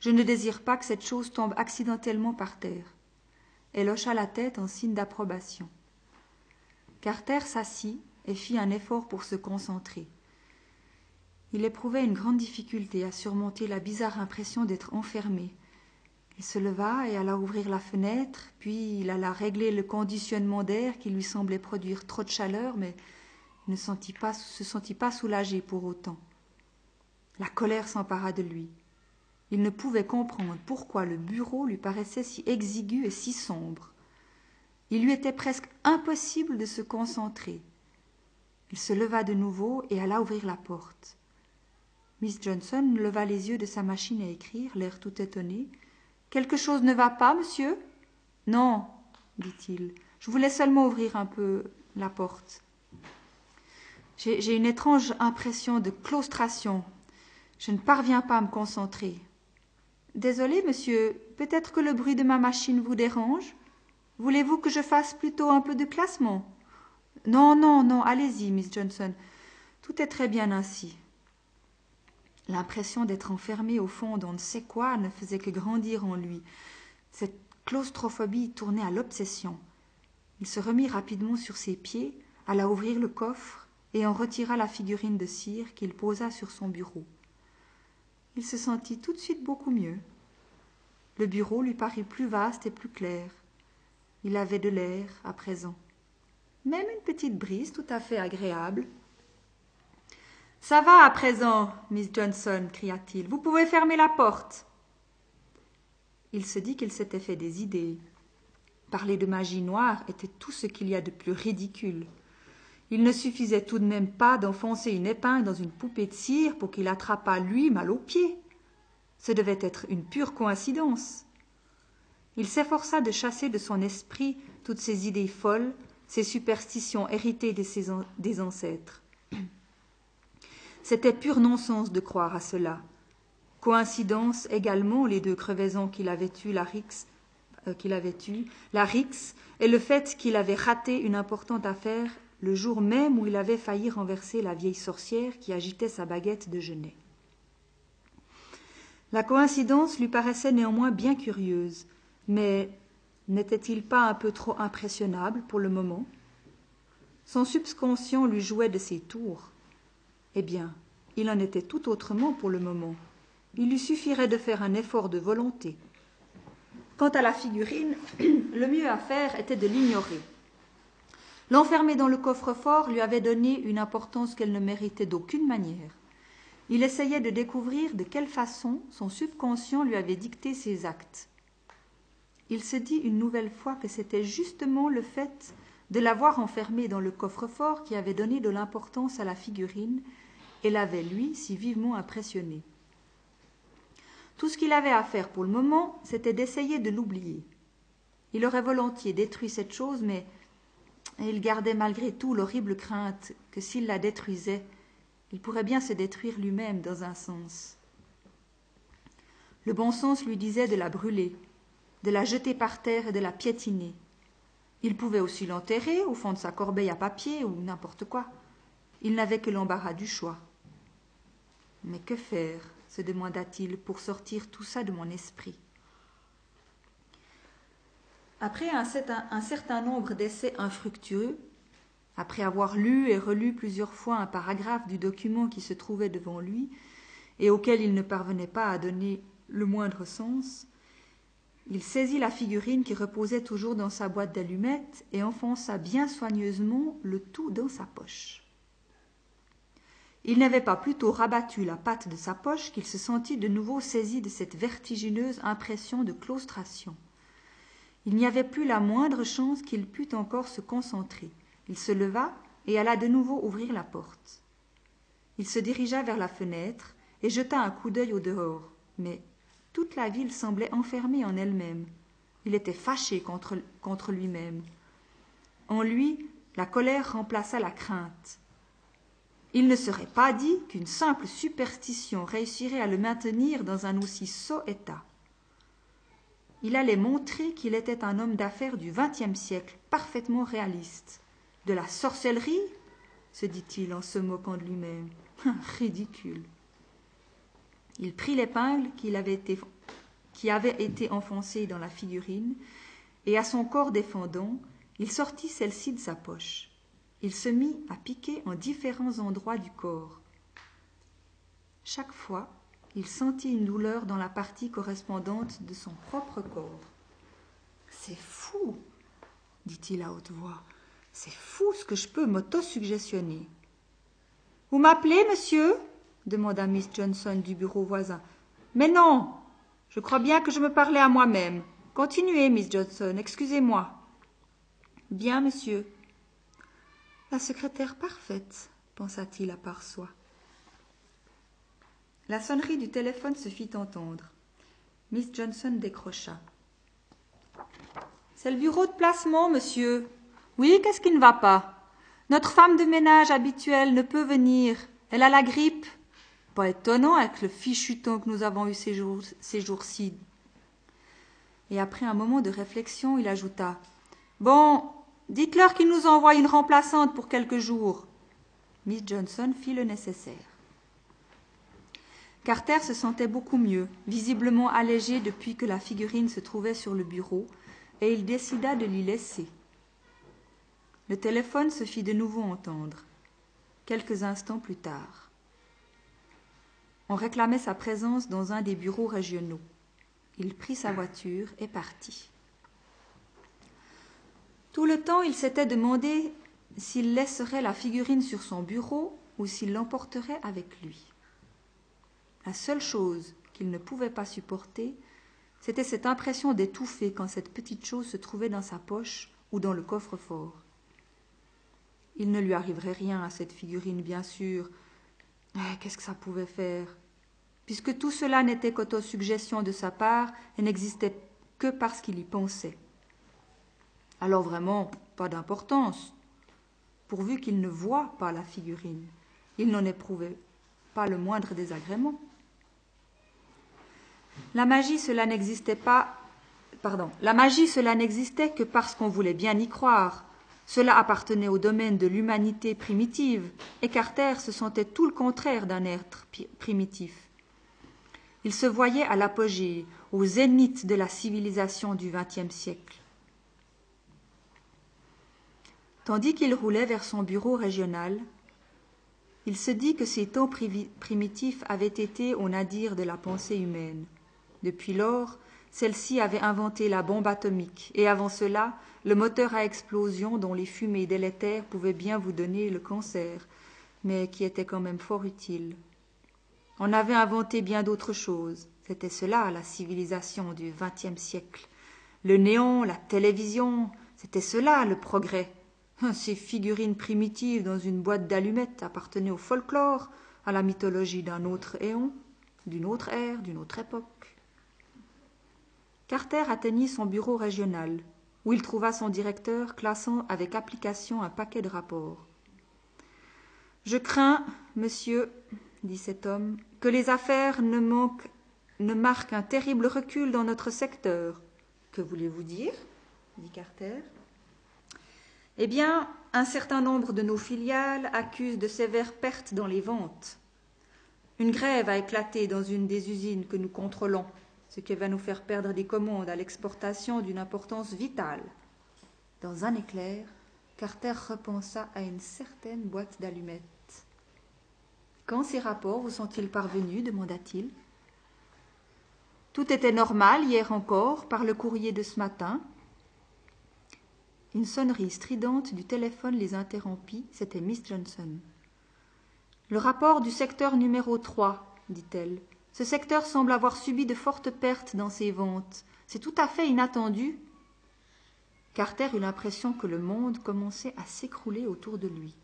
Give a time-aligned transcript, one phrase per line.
[0.00, 2.96] Je ne désire pas que cette chose tombe accidentellement par terre.
[3.72, 5.68] Elle hocha la tête en signe d'approbation.
[7.00, 10.08] Carter s'assit et fit un effort pour se concentrer.
[11.52, 15.54] Il éprouvait une grande difficulté à surmonter la bizarre impression d'être enfermé.
[16.38, 20.98] Il se leva et alla ouvrir la fenêtre, puis il alla régler le conditionnement d'air
[20.98, 22.96] qui lui semblait produire trop de chaleur, mais
[23.68, 26.16] ne sentit pas, se sentit pas soulagé pour autant.
[27.38, 28.68] La colère s'empara de lui.
[29.50, 33.92] Il ne pouvait comprendre pourquoi le bureau lui paraissait si exigu et si sombre.
[34.90, 37.62] Il lui était presque impossible de se concentrer.
[38.70, 41.16] Il se leva de nouveau et alla ouvrir la porte.
[42.20, 45.68] Miss Johnson leva les yeux de sa machine à écrire, l'air tout étonné.
[46.30, 47.78] Quelque chose ne va pas, monsieur?
[48.46, 48.86] Non,
[49.38, 49.94] dit-il.
[50.20, 51.64] Je voulais seulement ouvrir un peu
[51.96, 52.62] la porte.
[54.16, 56.82] J'ai une étrange impression de claustration.
[57.58, 59.16] Je ne parviens pas à me concentrer.
[60.14, 63.54] Désolé, monsieur, peut-être que le bruit de ma machine vous dérange
[64.18, 66.44] Voulez-vous que je fasse plutôt un peu de classement?
[67.26, 69.12] Non, non, non, allez-y, Miss Johnson.
[69.82, 70.96] Tout est très bien ainsi.
[72.48, 76.42] L'impression d'être enfermé au fond d'on ne sait quoi ne faisait que grandir en lui.
[77.12, 79.58] Cette claustrophobie tournait à l'obsession.
[80.40, 84.66] Il se remit rapidement sur ses pieds, alla ouvrir le coffre et en retira la
[84.66, 87.04] figurine de cire qu'il posa sur son bureau.
[88.36, 89.98] Il se sentit tout de suite beaucoup mieux.
[91.18, 93.28] Le bureau lui parut plus vaste et plus clair.
[94.24, 95.74] Il avait de l'air à présent.
[96.64, 98.86] Même une petite brise tout à fait agréable.
[100.60, 103.28] Ça va à présent, Miss Johnson, cria-t-il.
[103.28, 104.66] Vous pouvez fermer la porte.
[106.32, 107.98] Il se dit qu'il s'était fait des idées.
[108.90, 112.06] Parler de magie noire était tout ce qu'il y a de plus ridicule.
[112.90, 116.56] Il ne suffisait tout de même pas d'enfoncer une épingle dans une poupée de cire
[116.56, 118.38] pour qu'il attrapât lui mal aux pieds.
[119.18, 121.26] Ce devait être une pure coïncidence.
[122.36, 125.72] Il s'efforça de chasser de son esprit toutes ces idées folles,
[126.06, 129.02] ces superstitions héritées des ancêtres.
[130.82, 132.80] C'était pur non-sens de croire à cela.
[133.60, 137.06] Coïncidence également les deux crevaisons qu'il avait eues, la Rix,
[137.66, 138.16] euh, qu'il avait
[138.72, 142.10] la Rix, et le fait qu'il avait raté une importante affaire
[142.40, 146.48] le jour même où il avait failli renverser la vieille sorcière qui agitait sa baguette
[146.50, 146.94] de genêt.
[149.12, 151.86] La coïncidence lui paraissait néanmoins bien curieuse,
[152.28, 152.70] mais
[153.26, 156.04] n'était-il pas un peu trop impressionnable pour le moment?
[157.24, 159.50] Son subconscient lui jouait de ses tours.
[160.34, 160.74] Eh bien,
[161.16, 162.94] il en était tout autrement pour le moment.
[163.56, 165.76] Il lui suffirait de faire un effort de volonté.
[166.96, 170.20] Quant à la figurine, le mieux à faire était de l'ignorer.
[171.50, 175.96] L'enfermer dans le coffre-fort lui avait donné une importance qu'elle ne méritait d'aucune manière.
[176.68, 181.30] Il essayait de découvrir de quelle façon son subconscient lui avait dicté ses actes.
[182.50, 185.54] Il se dit une nouvelle fois que c'était justement le fait
[185.90, 190.02] de l'avoir enfermé dans le coffre-fort qui avait donné de l'importance à la figurine
[190.64, 192.62] et l'avait, lui, si vivement impressionné.
[194.36, 197.42] Tout ce qu'il avait à faire pour le moment, c'était d'essayer de l'oublier.
[198.34, 200.26] Il aurait volontiers détruit cette chose, mais
[201.26, 204.64] il gardait malgré tout l'horrible crainte que s'il la détruisait,
[205.32, 207.76] il pourrait bien se détruire lui-même dans un sens.
[209.66, 211.36] Le bon sens lui disait de la brûler,
[212.04, 213.94] de la jeter par terre et de la piétiner.
[214.82, 218.26] Il pouvait aussi l'enterrer au fond de sa corbeille à papier ou n'importe quoi.
[219.02, 220.38] Il n'avait que l'embarras du choix.
[221.84, 225.58] Mais que faire se demanda-t-il pour sortir tout ça de mon esprit?
[228.40, 231.38] Après un certain, nombre d'essais infructueux,
[232.16, 236.38] après avoir lu et relu plusieurs fois un paragraphe du document qui se trouvait devant
[236.38, 236.68] lui
[237.40, 240.66] et auquel il ne parvenait pas à donner le moindre sens,
[241.70, 246.96] il saisit la figurine qui reposait toujours dans sa boîte d'allumettes et enfonça bien soigneusement
[247.02, 248.44] le tout dans sa poche.
[250.24, 253.80] Il n'avait pas plutôt rabattu la patte de sa poche qu'il se sentit de nouveau
[253.80, 256.96] saisi de cette vertigineuse impression de claustration.
[258.08, 261.28] Il n'y avait plus la moindre chance qu'il pût encore se concentrer.
[261.68, 262.32] Il se leva
[262.66, 264.40] et alla de nouveau ouvrir la porte.
[265.36, 269.20] Il se dirigea vers la fenêtre et jeta un coup d'œil au dehors, mais
[269.74, 271.84] toute la ville semblait enfermée en elle-même.
[272.46, 274.62] Il était fâché contre, contre lui-même.
[275.68, 278.38] En lui, la colère remplaça la crainte.
[279.52, 284.26] Il ne serait pas dit qu'une simple superstition réussirait à le maintenir dans un aussi
[284.26, 285.04] sot état.
[286.62, 291.20] Il allait montrer qu'il était un homme d'affaires du vingtième siècle, parfaitement réaliste.
[291.66, 292.58] De la sorcellerie
[293.32, 295.08] se dit-il en se moquant de lui-même.
[295.78, 296.42] Ridicule.
[298.00, 299.14] Il prit l'épingle qui
[300.50, 302.54] avait été enfoncée dans la figurine,
[303.26, 304.56] et à son corps défendant,
[304.98, 306.68] il sortit celle-ci de sa poche
[307.22, 310.20] il se mit à piquer en différents endroits du corps.
[311.84, 312.48] Chaque fois,
[312.98, 316.80] il sentit une douleur dans la partie correspondante de son propre corps.
[317.88, 318.76] C'est fou,
[319.66, 320.64] dit-il à haute voix.
[321.12, 323.48] C'est fou ce que je peux m'auto-suggestionner.
[324.72, 325.76] Vous m'appelez, monsieur?
[326.26, 328.20] demanda Miss Johnson du bureau voisin.
[328.74, 329.32] Mais non,
[329.90, 331.62] je crois bien que je me parlais à moi-même.
[331.94, 333.92] Continuez, Miss Johnson, excusez-moi.
[335.12, 335.86] Bien, monsieur,
[337.30, 340.08] la secrétaire parfaite, pensa-t-il à part soi.
[342.28, 344.24] La sonnerie du téléphone se fit entendre.
[345.12, 346.38] Miss Johnson décrocha.
[348.34, 350.06] C'est le bureau de placement, monsieur.
[350.58, 351.90] Oui, qu'est-ce qui ne va pas?
[352.30, 354.76] Notre femme de ménage habituelle ne peut venir.
[355.10, 355.86] Elle a la grippe.
[356.54, 360.12] Pas étonnant avec le fichu temps que nous avons eu ces, jours, ces jours-ci.
[361.70, 363.78] Et après un moment de réflexion, il ajouta
[364.40, 364.82] Bon,
[365.28, 368.06] Dites-leur qu'ils nous envoient une remplaçante pour quelques jours.
[368.86, 370.34] Miss Johnson fit le nécessaire.
[372.44, 377.04] Carter se sentait beaucoup mieux, visiblement allégé depuis que la figurine se trouvait sur le
[377.04, 377.46] bureau,
[378.00, 379.46] et il décida de l'y laisser.
[381.08, 383.04] Le téléphone se fit de nouveau entendre,
[383.86, 385.30] quelques instants plus tard.
[387.08, 389.60] On réclamait sa présence dans un des bureaux régionaux.
[390.38, 392.30] Il prit sa voiture et partit.
[394.72, 396.32] Tout le temps, il s'était demandé
[396.76, 401.07] s'il laisserait la figurine sur son bureau ou s'il l'emporterait avec lui.
[402.48, 404.96] La seule chose qu'il ne pouvait pas supporter,
[405.60, 409.74] c'était cette impression d'étouffer quand cette petite chose se trouvait dans sa poche ou dans
[409.74, 410.54] le coffre-fort.
[412.16, 414.70] Il ne lui arriverait rien à cette figurine, bien sûr.
[415.56, 416.96] Eh, qu'est-ce que ça pouvait faire?
[417.66, 421.20] Puisque tout cela n'était qu'autosuggestion de sa part et n'existait
[421.58, 422.78] que parce qu'il y pensait.
[424.22, 426.14] Alors vraiment, pas d'importance,
[427.08, 429.06] pourvu qu'il ne voie pas la figurine.
[429.58, 430.38] Il n'en éprouvait
[430.94, 432.18] pas le moindre désagrément.
[434.54, 436.14] La magie, cela n'existait pas.
[436.82, 437.10] Pardon.
[437.22, 440.24] La magie, cela n'existait que parce qu'on voulait bien y croire.
[440.66, 445.84] Cela appartenait au domaine de l'humanité primitive, et Carter se sentait tout le contraire d'un
[445.84, 446.26] être
[446.58, 447.14] primitif.
[448.44, 452.98] Il se voyait à l'apogée, au zénith de la civilisation du XXe siècle.
[456.04, 458.18] Tandis qu'il roulait vers son bureau régional,
[459.46, 460.50] il se dit que ces temps
[461.00, 464.04] primitifs avaient été au nadir de la pensée humaine.
[464.62, 465.38] Depuis lors,
[465.70, 470.66] celle-ci avait inventé la bombe atomique, et avant cela, le moteur à explosion dont les
[470.66, 473.46] fumées délétères pouvaient bien vous donner le cancer,
[474.04, 475.76] mais qui était quand même fort utile.
[476.80, 478.68] On avait inventé bien d'autres choses.
[478.86, 481.68] C'était cela, la civilisation du XXe siècle.
[482.24, 485.52] Le néon, la télévision, c'était cela, le progrès.
[486.12, 490.10] Ces figurines primitives dans une boîte d'allumettes appartenaient au folklore,
[490.46, 492.12] à la mythologie d'un autre éon,
[492.66, 494.17] d'une autre ère, d'une autre époque.
[496.08, 498.00] Carter atteignit son bureau régional,
[498.46, 502.26] où il trouva son directeur classant avec application un paquet de rapports.
[503.84, 504.42] Je crains,
[504.74, 505.30] monsieur,
[505.84, 511.42] dit cet homme, que les affaires ne, marquent un terrible recul dans notre secteur.
[511.92, 512.72] Que voulez-vous dire?
[513.36, 514.02] dit Carter.
[515.58, 520.38] Eh bien, un certain nombre de nos filiales accusent de sévères pertes dans les ventes.
[521.38, 524.24] Une grève a éclaté dans une des usines que nous contrôlons
[524.78, 528.40] ce qui va nous faire perdre des commandes à l'exportation d'une importance vitale.
[529.42, 530.24] Dans un éclair,
[530.76, 534.04] Carter repensa à une certaine boîte d'allumettes.
[535.26, 537.70] Quand ces rapports vous sont-ils parvenus demanda-t-il.
[539.52, 542.60] Tout était normal hier encore par le courrier de ce matin.
[544.54, 547.26] Une sonnerie stridente du téléphone les interrompit.
[547.32, 548.28] C'était Miss Johnson.
[549.70, 552.38] Le rapport du secteur numéro 3, dit-elle.
[552.78, 555.84] Ce secteur semble avoir subi de fortes pertes dans ses ventes.
[556.06, 557.36] C'est tout à fait inattendu.
[558.72, 562.36] Carter eut l'impression que le monde commençait à s'écrouler autour de lui.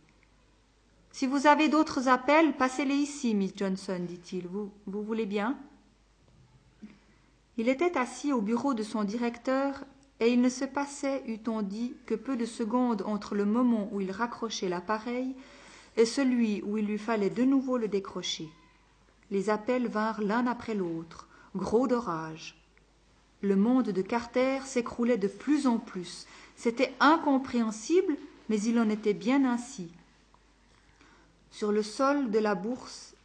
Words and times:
Si 1.12 1.28
vous 1.28 1.46
avez 1.46 1.68
d'autres 1.68 2.08
appels, 2.08 2.52
passez-les 2.56 2.96
ici, 2.96 3.32
Miss 3.32 3.52
Johnson, 3.54 4.00
dit-il. 4.00 4.48
Vous, 4.48 4.72
vous 4.88 5.04
voulez 5.04 5.26
bien? 5.26 5.56
Il 7.56 7.68
était 7.68 7.96
assis 7.96 8.32
au 8.32 8.40
bureau 8.40 8.74
de 8.74 8.82
son 8.82 9.04
directeur 9.04 9.84
et 10.18 10.32
il 10.32 10.40
ne 10.40 10.48
se 10.48 10.64
passait, 10.64 11.22
eût-on 11.28 11.62
dit, 11.62 11.94
que 12.06 12.16
peu 12.16 12.36
de 12.36 12.44
secondes 12.44 13.02
entre 13.06 13.36
le 13.36 13.44
moment 13.44 13.88
où 13.92 14.00
il 14.00 14.10
raccrochait 14.10 14.68
l'appareil 14.68 15.36
et 15.96 16.04
celui 16.04 16.60
où 16.62 16.76
il 16.76 16.86
lui 16.86 16.98
fallait 16.98 17.30
de 17.30 17.44
nouveau 17.44 17.78
le 17.78 17.86
décrocher. 17.86 18.48
Les 19.34 19.50
appels 19.50 19.88
vinrent 19.88 20.22
l'un 20.22 20.46
après 20.46 20.74
l'autre, 20.74 21.26
gros 21.56 21.88
d'orage. 21.88 22.54
Le 23.42 23.56
monde 23.56 23.88
de 23.88 24.00
Carter 24.00 24.60
s'écroulait 24.64 25.18
de 25.18 25.26
plus 25.26 25.66
en 25.66 25.78
plus. 25.78 26.28
C'était 26.54 26.94
incompréhensible, 27.00 28.16
mais 28.48 28.60
il 28.60 28.78
en 28.78 28.88
était 28.88 29.12
bien 29.12 29.44
ainsi. 29.44 29.90
Sur 31.50 31.72
le 31.72 31.82
sol 31.82 32.30
de 32.30 32.38
la 32.38 32.54
bourse, 32.54 33.16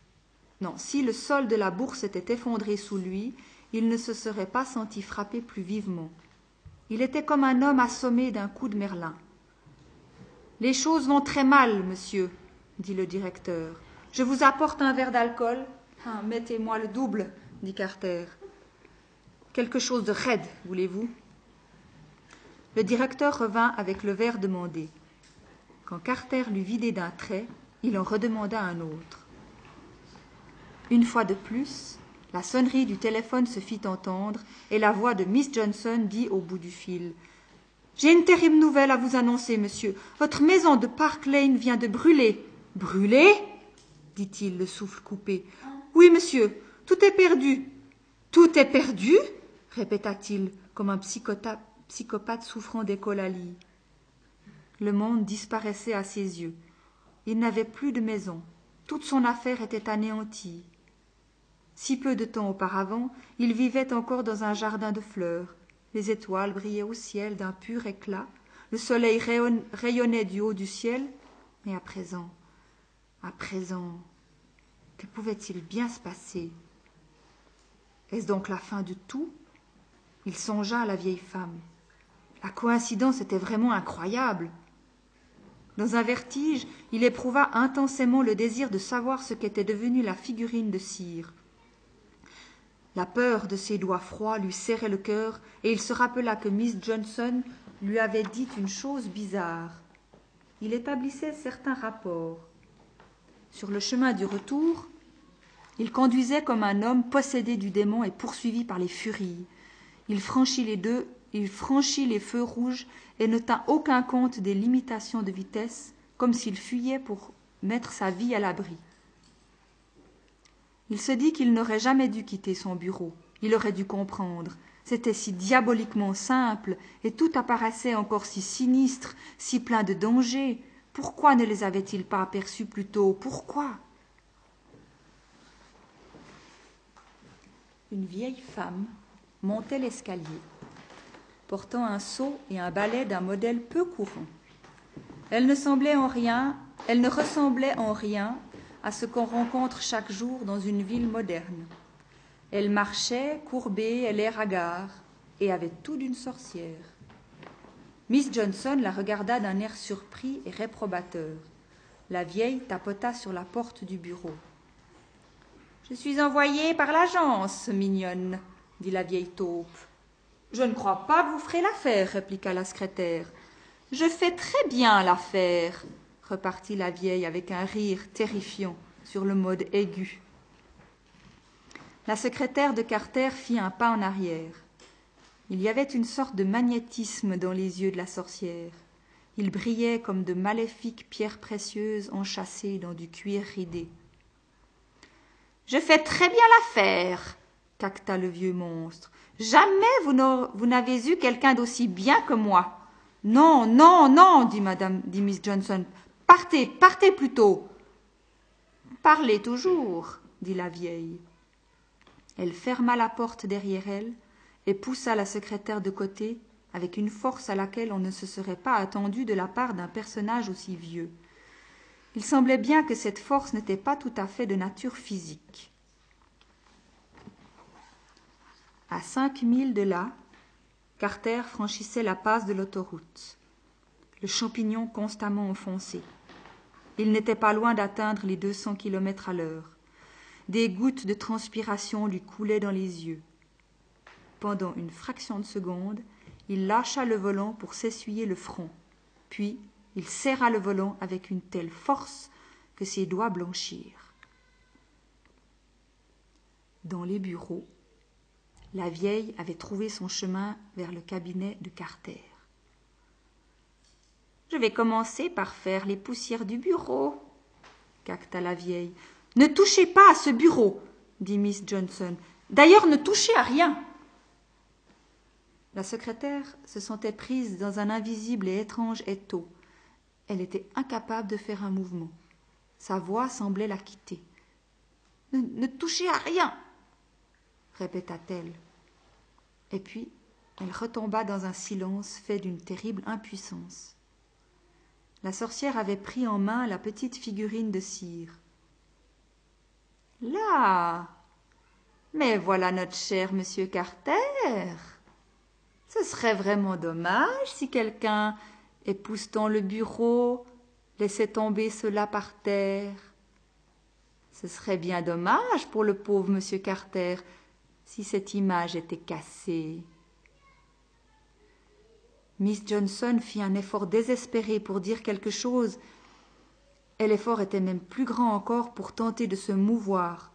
non, 0.61 0.73
si 0.77 1.03
le 1.03 1.13
sol 1.13 1.47
de 1.47 1.55
la 1.55 1.69
bourse 1.69 2.03
était 2.03 2.33
effondré 2.33 2.75
sous 2.75 2.97
lui, 2.97 3.35
il 3.71 3.87
ne 3.87 3.95
se 3.95 4.15
serait 4.15 4.47
pas 4.47 4.65
senti 4.65 5.03
frapper 5.03 5.41
plus 5.41 5.61
vivement. 5.61 6.09
Il 6.89 7.03
était 7.03 7.23
comme 7.23 7.43
un 7.43 7.61
homme 7.61 7.79
assommé 7.79 8.31
d'un 8.31 8.47
coup 8.47 8.67
de 8.67 8.77
merlin. 8.77 9.13
Les 10.59 10.73
choses 10.73 11.07
vont 11.07 11.21
très 11.21 11.43
mal, 11.43 11.83
monsieur, 11.83 12.31
dit 12.79 12.95
le 12.95 13.05
directeur. 13.05 13.79
Je 14.11 14.23
vous 14.23 14.41
apporte 14.41 14.81
un 14.81 14.93
verre 14.93 15.11
d'alcool. 15.11 15.67
Ah, 16.05 16.21
mettez-moi 16.23 16.79
le 16.79 16.87
double, 16.87 17.29
dit 17.61 17.73
Carter. 17.73 18.25
Quelque 19.51 19.79
chose 19.79 20.05
de 20.05 20.13
raide, 20.13 20.45
voulez-vous? 20.65 21.09
Le 22.77 22.83
directeur 22.83 23.37
revint 23.37 23.73
avec 23.75 24.03
le 24.03 24.13
verre 24.13 24.39
demandé. 24.39 24.87
Quand 25.85 25.99
Carter 25.99 26.43
l'eut 26.51 26.61
vidé 26.61 26.93
d'un 26.93 27.09
trait, 27.09 27.45
il 27.83 27.97
en 27.97 28.03
redemanda 28.03 28.61
un 28.61 28.79
autre. 28.79 29.27
Une 30.89 31.03
fois 31.03 31.25
de 31.25 31.33
plus, 31.33 31.99
la 32.33 32.43
sonnerie 32.43 32.85
du 32.85 32.97
téléphone 32.97 33.45
se 33.45 33.59
fit 33.59 33.81
entendre 33.85 34.39
et 34.71 34.79
la 34.79 34.93
voix 34.93 35.15
de 35.15 35.25
Miss 35.25 35.51
Johnson 35.51 35.99
dit 36.05 36.29
au 36.29 36.37
bout 36.37 36.59
du 36.59 36.71
fil 36.71 37.11
J'ai 37.97 38.13
une 38.13 38.23
terrible 38.23 38.57
nouvelle 38.57 38.91
à 38.91 38.97
vous 38.97 39.17
annoncer, 39.17 39.57
monsieur. 39.57 39.95
Votre 40.19 40.43
maison 40.43 40.77
de 40.77 40.87
Park 40.87 41.25
Lane 41.25 41.57
vient 41.57 41.77
de 41.77 41.87
brûler. 41.87 42.45
Brûler? 42.75 43.33
dit-il, 44.15 44.57
le 44.57 44.65
souffle 44.65 45.01
coupé. 45.01 45.45
Oui, 45.99 46.09
monsieur, 46.09 46.57
tout 46.85 47.03
est 47.03 47.11
perdu. 47.11 47.67
Tout 48.31 48.57
est 48.57 48.71
perdu 48.71 49.17
répéta-t-il, 49.71 50.53
comme 50.73 50.89
un 50.89 50.97
psychopathe 50.97 52.41
souffrant 52.41 52.85
d'écolalie. 52.85 53.57
Le 54.79 54.93
monde 54.93 55.25
disparaissait 55.25 55.91
à 55.91 56.05
ses 56.05 56.41
yeux. 56.41 56.55
Il 57.25 57.37
n'avait 57.37 57.65
plus 57.65 57.91
de 57.91 57.99
maison. 57.99 58.41
Toute 58.87 59.03
son 59.03 59.25
affaire 59.25 59.61
était 59.61 59.89
anéantie. 59.89 60.63
Si 61.75 61.97
peu 61.97 62.15
de 62.15 62.23
temps 62.23 62.49
auparavant, 62.49 63.11
il 63.37 63.51
vivait 63.51 63.91
encore 63.91 64.23
dans 64.23 64.45
un 64.45 64.53
jardin 64.53 64.93
de 64.93 65.01
fleurs. 65.01 65.53
Les 65.93 66.11
étoiles 66.11 66.53
brillaient 66.53 66.81
au 66.81 66.93
ciel 66.93 67.35
d'un 67.35 67.51
pur 67.51 67.87
éclat. 67.87 68.25
Le 68.71 68.77
soleil 68.77 69.19
rayonnait 69.73 70.23
du 70.23 70.39
haut 70.39 70.53
du 70.53 70.65
ciel. 70.65 71.05
Mais 71.65 71.75
à 71.75 71.81
présent, 71.81 72.29
à 73.21 73.33
présent, 73.33 73.99
Que 74.99 75.05
pouvait-il 75.07 75.61
bien 75.61 75.87
se 75.87 76.01
passer? 76.01 76.51
Est-ce 78.11 78.27
donc 78.27 78.49
la 78.49 78.57
fin 78.57 78.81
de 78.81 78.93
tout? 79.07 79.31
Il 80.25 80.35
songea 80.35 80.81
à 80.81 80.85
la 80.85 80.97
vieille 80.97 81.15
femme. 81.15 81.57
La 82.43 82.49
coïncidence 82.49 83.21
était 83.21 83.37
vraiment 83.37 83.71
incroyable. 83.71 84.49
Dans 85.77 85.95
un 85.95 86.03
vertige, 86.03 86.67
il 86.91 87.05
éprouva 87.05 87.49
intensément 87.53 88.21
le 88.21 88.35
désir 88.35 88.69
de 88.69 88.77
savoir 88.77 89.21
ce 89.21 89.33
qu'était 89.33 89.63
devenue 89.63 90.01
la 90.01 90.15
figurine 90.15 90.69
de 90.69 90.77
cire. 90.77 91.33
La 92.97 93.05
peur 93.05 93.47
de 93.47 93.55
ses 93.55 93.77
doigts 93.77 93.99
froids 93.99 94.37
lui 94.37 94.51
serrait 94.51 94.89
le 94.89 94.97
cœur, 94.97 95.39
et 95.63 95.71
il 95.71 95.79
se 95.79 95.93
rappela 95.93 96.35
que 96.35 96.49
Miss 96.49 96.75
Johnson 96.81 97.41
lui 97.81 97.99
avait 97.99 98.23
dit 98.23 98.49
une 98.57 98.67
chose 98.67 99.07
bizarre. 99.07 99.71
Il 100.61 100.73
établissait 100.73 101.31
certains 101.31 101.75
rapports. 101.75 102.48
Sur 103.51 103.71
le 103.71 103.79
chemin 103.79 104.13
du 104.13 104.25
retour, 104.25 104.87
il 105.79 105.91
conduisait 105.91 106.43
comme 106.43 106.63
un 106.63 106.81
homme 106.81 107.03
possédé 107.09 107.57
du 107.57 107.71
démon 107.71 108.03
et 108.03 108.11
poursuivi 108.11 108.63
par 108.63 108.79
les 108.79 108.87
furies. 108.87 109.45
Il 110.07 110.19
franchit 110.21 110.65
les 110.65 110.77
deux, 110.77 111.07
il 111.33 111.47
franchit 111.47 112.05
les 112.05 112.19
feux 112.19 112.43
rouges 112.43 112.87
et 113.19 113.27
ne 113.27 113.37
tint 113.37 113.63
aucun 113.67 114.01
compte 114.01 114.39
des 114.39 114.53
limitations 114.53 115.21
de 115.21 115.31
vitesse, 115.31 115.93
comme 116.17 116.33
s'il 116.33 116.57
fuyait 116.57 116.99
pour 116.99 117.31
mettre 117.63 117.91
sa 117.91 118.11
vie 118.11 118.35
à 118.35 118.39
l'abri. 118.39 118.75
Il 120.89 120.99
se 120.99 121.11
dit 121.11 121.33
qu'il 121.33 121.53
n'aurait 121.53 121.79
jamais 121.79 122.07
dû 122.07 122.25
quitter 122.25 122.55
son 122.55 122.75
bureau. 122.75 123.13
Il 123.41 123.53
aurait 123.53 123.71
dû 123.71 123.85
comprendre. 123.85 124.57
C'était 124.83 125.13
si 125.13 125.31
diaboliquement 125.31 126.13
simple, 126.13 126.77
et 127.03 127.11
tout 127.11 127.29
apparaissait 127.35 127.93
encore 127.93 128.25
si 128.25 128.41
sinistre, 128.41 129.15
si 129.37 129.59
plein 129.59 129.83
de 129.83 129.93
dangers. 129.93 130.59
Pourquoi 130.93 131.35
ne 131.35 131.45
les 131.45 131.63
avait-il 131.63 132.05
pas 132.05 132.21
aperçus 132.21 132.65
plus 132.65 132.85
tôt? 132.85 133.13
Pourquoi? 133.13 133.71
Une 137.91 138.05
vieille 138.05 138.41
femme 138.55 138.85
montait 139.41 139.79
l'escalier 139.79 140.41
portant 141.49 141.83
un 141.83 141.97
seau 141.97 142.39
et 142.51 142.59
un 142.59 142.69
balai 142.69 143.05
d'un 143.05 143.21
modèle 143.21 143.59
peu 143.59 143.83
courant. 143.83 144.27
Elle 145.31 145.47
ne 145.47 145.55
semblait 145.55 145.95
en 145.95 146.07
rien, 146.07 146.55
elle 146.87 147.01
ne 147.01 147.09
ressemblait 147.09 147.75
en 147.77 147.91
rien 147.91 148.37
à 148.83 148.91
ce 148.91 149.07
qu'on 149.07 149.25
rencontre 149.25 149.81
chaque 149.81 150.11
jour 150.11 150.45
dans 150.45 150.59
une 150.59 150.83
ville 150.83 151.07
moderne. 151.07 151.65
Elle 152.51 152.69
marchait 152.69 153.41
courbée 153.49 154.05
et 154.07 154.13
l'air 154.13 154.39
hagard, 154.39 154.89
et 155.39 155.51
avait 155.51 155.71
tout 155.81 155.97
d'une 155.97 156.13
sorcière. 156.13 156.77
Miss 158.09 158.31
Johnson 158.31 158.79
la 158.81 158.89
regarda 158.89 159.39
d'un 159.39 159.59
air 159.59 159.75
surpris 159.75 160.41
et 160.43 160.49
réprobateur. 160.49 161.37
La 162.09 162.23
vieille 162.23 162.59
tapota 162.61 163.13
sur 163.13 163.31
la 163.31 163.43
porte 163.43 163.83
du 163.83 163.99
bureau. 163.99 164.33
Je 165.87 165.93
suis 165.93 166.19
envoyée 166.19 166.73
par 166.73 166.91
l'agence, 166.91 167.67
mignonne, 167.67 168.39
dit 168.79 168.89
la 168.89 169.03
vieille 169.03 169.29
taupe. 169.29 169.67
Je 170.53 170.63
ne 170.63 170.73
crois 170.73 171.05
pas 171.05 171.23
que 171.23 171.33
vous 171.33 171.39
ferez 171.39 171.61
l'affaire, 171.61 172.09
répliqua 172.09 172.51
la 172.51 172.65
secrétaire. 172.65 173.27
Je 173.91 174.05
fais 174.05 174.31
très 174.31 174.67
bien 174.67 175.03
l'affaire, 175.03 175.85
repartit 176.27 176.75
la 176.75 176.89
vieille 176.89 177.27
avec 177.27 177.51
un 177.51 177.65
rire 177.65 178.01
terrifiant 178.11 178.75
sur 179.03 179.23
le 179.23 179.35
mode 179.35 179.67
aigu. 179.71 180.19
La 182.07 182.15
secrétaire 182.15 182.73
de 182.73 182.81
Carter 182.81 183.29
fit 183.29 183.59
un 183.59 183.69
pas 183.69 183.91
en 183.91 184.01
arrière. 184.01 184.53
Il 185.51 185.61
y 185.61 185.67
avait 185.67 185.83
une 185.83 186.05
sorte 186.05 186.35
de 186.35 186.43
magnétisme 186.43 187.35
dans 187.37 187.51
les 187.51 187.81
yeux 187.81 187.91
de 187.91 187.97
la 187.97 188.05
sorcière. 188.05 188.71
Ils 189.37 189.49
brillaient 189.49 189.99
comme 189.99 190.23
de 190.23 190.35
maléfiques 190.35 191.09
pierres 191.09 191.39
précieuses 191.39 192.11
enchâssées 192.13 192.77
dans 192.77 192.93
du 192.93 193.09
cuir 193.09 193.41
ridé. 193.55 193.87
Je 195.65 195.79
fais 195.79 195.99
très 195.99 196.29
bien 196.29 196.37
l'affaire, 196.57 197.37
cacta 197.79 198.17
le 198.17 198.27
vieux 198.27 198.53
monstre. 198.53 199.11
Jamais 199.39 199.85
vous 200.03 200.65
n'avez 200.65 201.09
eu 201.09 201.17
quelqu'un 201.17 201.55
d'aussi 201.55 201.87
bien 201.87 202.21
que 202.21 202.33
moi. 202.33 202.79
Non, 203.23 203.65
non, 203.65 204.07
non, 204.07 204.45
dit 204.45 204.61
madame, 204.61 205.01
dit 205.05 205.21
Miss 205.21 205.39
Johnson. 205.41 205.83
Partez, 206.27 206.67
partez 206.67 207.11
plutôt. 207.11 207.67
Parlez 209.01 209.41
toujours, 209.41 210.19
dit 210.41 210.53
la 210.53 210.69
vieille. 210.69 211.19
Elle 212.37 212.53
ferma 212.53 212.95
la 212.95 213.09
porte 213.09 213.45
derrière 213.45 213.87
elle 213.87 214.13
et 214.69 214.75
poussa 214.75 215.15
la 215.15 215.25
secrétaire 215.25 215.81
de 215.81 215.89
côté 215.89 216.37
avec 216.75 216.97
une 216.97 217.09
force 217.09 217.49
à 217.49 217.55
laquelle 217.55 217.91
on 217.91 217.97
ne 217.97 218.11
se 218.11 218.27
serait 218.27 218.55
pas 218.55 218.75
attendu 218.75 219.25
de 219.25 219.33
la 219.33 219.47
part 219.47 219.73
d'un 219.73 219.87
personnage 219.87 220.47
aussi 220.47 220.75
vieux. 220.75 221.09
Il 222.15 222.23
semblait 222.23 222.59
bien 222.59 222.83
que 222.83 222.93
cette 222.93 223.17
force 223.17 223.53
n'était 223.53 223.77
pas 223.77 223.95
tout 223.95 224.13
à 224.15 224.27
fait 224.27 224.45
de 224.45 224.53
nature 224.53 224.95
physique. 224.95 225.71
À 228.91 229.01
cinq 229.01 229.41
milles 229.41 229.73
de 229.73 229.81
là, 229.81 230.11
Carter 230.99 231.41
franchissait 231.47 232.03
la 232.03 232.15
passe 232.15 232.45
de 232.45 232.53
l'autoroute, 232.53 233.39
le 234.21 234.27
champignon 234.27 234.85
constamment 234.85 235.49
enfoncé. 235.49 235.99
Il 236.99 237.11
n'était 237.11 237.33
pas 237.33 237.53
loin 237.53 237.73
d'atteindre 237.73 238.21
les 238.23 238.37
deux 238.37 238.53
cents 238.53 238.75
kilomètres 238.75 239.29
à 239.29 239.33
l'heure. 239.33 239.71
Des 240.47 240.69
gouttes 240.69 241.07
de 241.07 241.13
transpiration 241.15 242.05
lui 242.05 242.21
coulaient 242.21 242.59
dans 242.59 242.69
les 242.69 243.07
yeux. 243.07 243.23
Pendant 244.39 244.73
une 244.75 244.89
fraction 244.89 245.39
de 245.39 245.45
seconde, 245.45 245.99
il 246.47 246.67
lâcha 246.67 247.05
le 247.05 247.15
volant 247.15 247.53
pour 247.53 247.73
s'essuyer 247.73 248.25
le 248.25 248.35
front. 248.35 248.69
Puis 249.29 249.59
il 249.95 250.07
serra 250.07 250.49
le 250.49 250.59
volant 250.59 250.97
avec 251.01 251.29
une 251.29 251.41
telle 251.41 251.69
force 251.69 252.31
que 252.75 252.85
ses 252.85 253.05
doigts 253.05 253.29
blanchirent. 253.29 254.13
Dans 256.85 257.03
les 257.03 257.19
bureaux, 257.19 257.67
la 258.73 258.89
vieille 258.89 259.35
avait 259.37 259.55
trouvé 259.55 259.89
son 259.89 260.07
chemin 260.07 260.57
vers 260.77 260.91
le 260.91 261.01
cabinet 261.01 261.57
de 261.61 261.69
Carter. 261.69 262.23
Je 264.51 264.57
vais 264.57 264.71
commencer 264.71 265.29
par 265.29 265.53
faire 265.53 265.85
les 265.85 265.97
poussières 265.97 266.45
du 266.45 266.57
bureau, 266.57 267.21
cacta 268.05 268.41
la 268.41 268.55
vieille. 268.55 268.93
Ne 269.35 269.47
touchez 269.47 269.85
pas 269.85 270.11
à 270.11 270.15
ce 270.15 270.29
bureau, 270.29 270.81
dit 271.19 271.37
Miss 271.37 271.63
Johnson. 271.67 272.15
D'ailleurs, 272.49 272.87
ne 272.87 272.95
touchez 272.95 273.35
à 273.35 273.43
rien. 273.43 273.83
La 275.79 275.83
secrétaire 275.83 276.43
se 276.65 276.81
sentait 276.81 277.13
prise 277.13 277.57
dans 277.57 277.79
un 277.79 277.89
invisible 277.89 278.49
et 278.49 278.59
étrange 278.59 279.01
étau. 279.07 279.47
Elle 280.27 280.41
était 280.41 280.67
incapable 280.75 281.29
de 281.29 281.37
faire 281.37 281.63
un 281.63 281.69
mouvement. 281.69 282.11
Sa 282.79 282.99
voix 282.99 283.29
semblait 283.29 283.65
la 283.65 283.77
quitter. 283.77 284.21
Ne, 285.31 285.39
ne 285.39 285.67
touchez 285.67 286.09
à 286.09 286.17
rien, 286.17 286.53
répéta-t-elle. 287.75 288.51
Et 289.71 289.79
puis 289.79 290.11
elle 290.59 290.69
retomba 290.69 291.23
dans 291.23 291.45
un 291.45 291.53
silence 291.53 292.17
fait 292.17 292.39
d'une 292.39 292.59
terrible 292.61 293.01
impuissance. 293.05 293.95
La 295.23 295.31
sorcière 295.31 295.77
avait 295.77 295.95
pris 295.95 296.27
en 296.27 296.39
main 296.39 296.67
la 296.67 296.77
petite 296.77 297.15
figurine 297.15 297.71
de 297.71 297.79
cire. 297.79 298.37
Là. 300.21 301.07
Mais 302.13 302.37
voilà 302.37 302.73
notre 302.73 302.95
cher 302.95 303.31
monsieur 303.31 303.65
Carter. 303.65 304.75
Ce 305.89 306.03
serait 306.03 306.35
vraiment 306.35 306.77
dommage 306.77 307.47
si 307.47 307.69
quelqu'un, 307.69 308.35
époustant 308.85 309.47
le 309.47 309.61
bureau, 309.61 310.45
laissait 310.99 311.27
tomber 311.27 311.71
cela 311.71 312.05
par 312.05 312.33
terre. 312.41 312.93
Ce 314.31 314.47
serait 314.47 314.77
bien 314.77 315.01
dommage 315.01 315.67
pour 315.71 315.83
le 315.83 315.95
pauvre 315.95 316.29
monsieur 316.29 316.59
Carter 316.59 317.15
si 317.85 318.03
cette 318.03 318.35
image 318.35 318.75
était 318.75 318.97
cassée. 318.97 319.83
Miss 322.39 322.61
Johnson 322.65 323.17
fit 323.19 323.41
un 323.41 323.55
effort 323.55 323.87
désespéré 323.87 324.59
pour 324.59 324.79
dire 324.79 325.01
quelque 325.01 325.31
chose, 325.31 325.79
et 326.99 327.07
l'effort 327.07 327.41
était 327.41 327.59
même 327.59 327.79
plus 327.79 328.05
grand 328.05 328.31
encore 328.31 328.73
pour 328.75 328.93
tenter 328.93 329.25
de 329.25 329.35
se 329.35 329.51
mouvoir. 329.51 330.31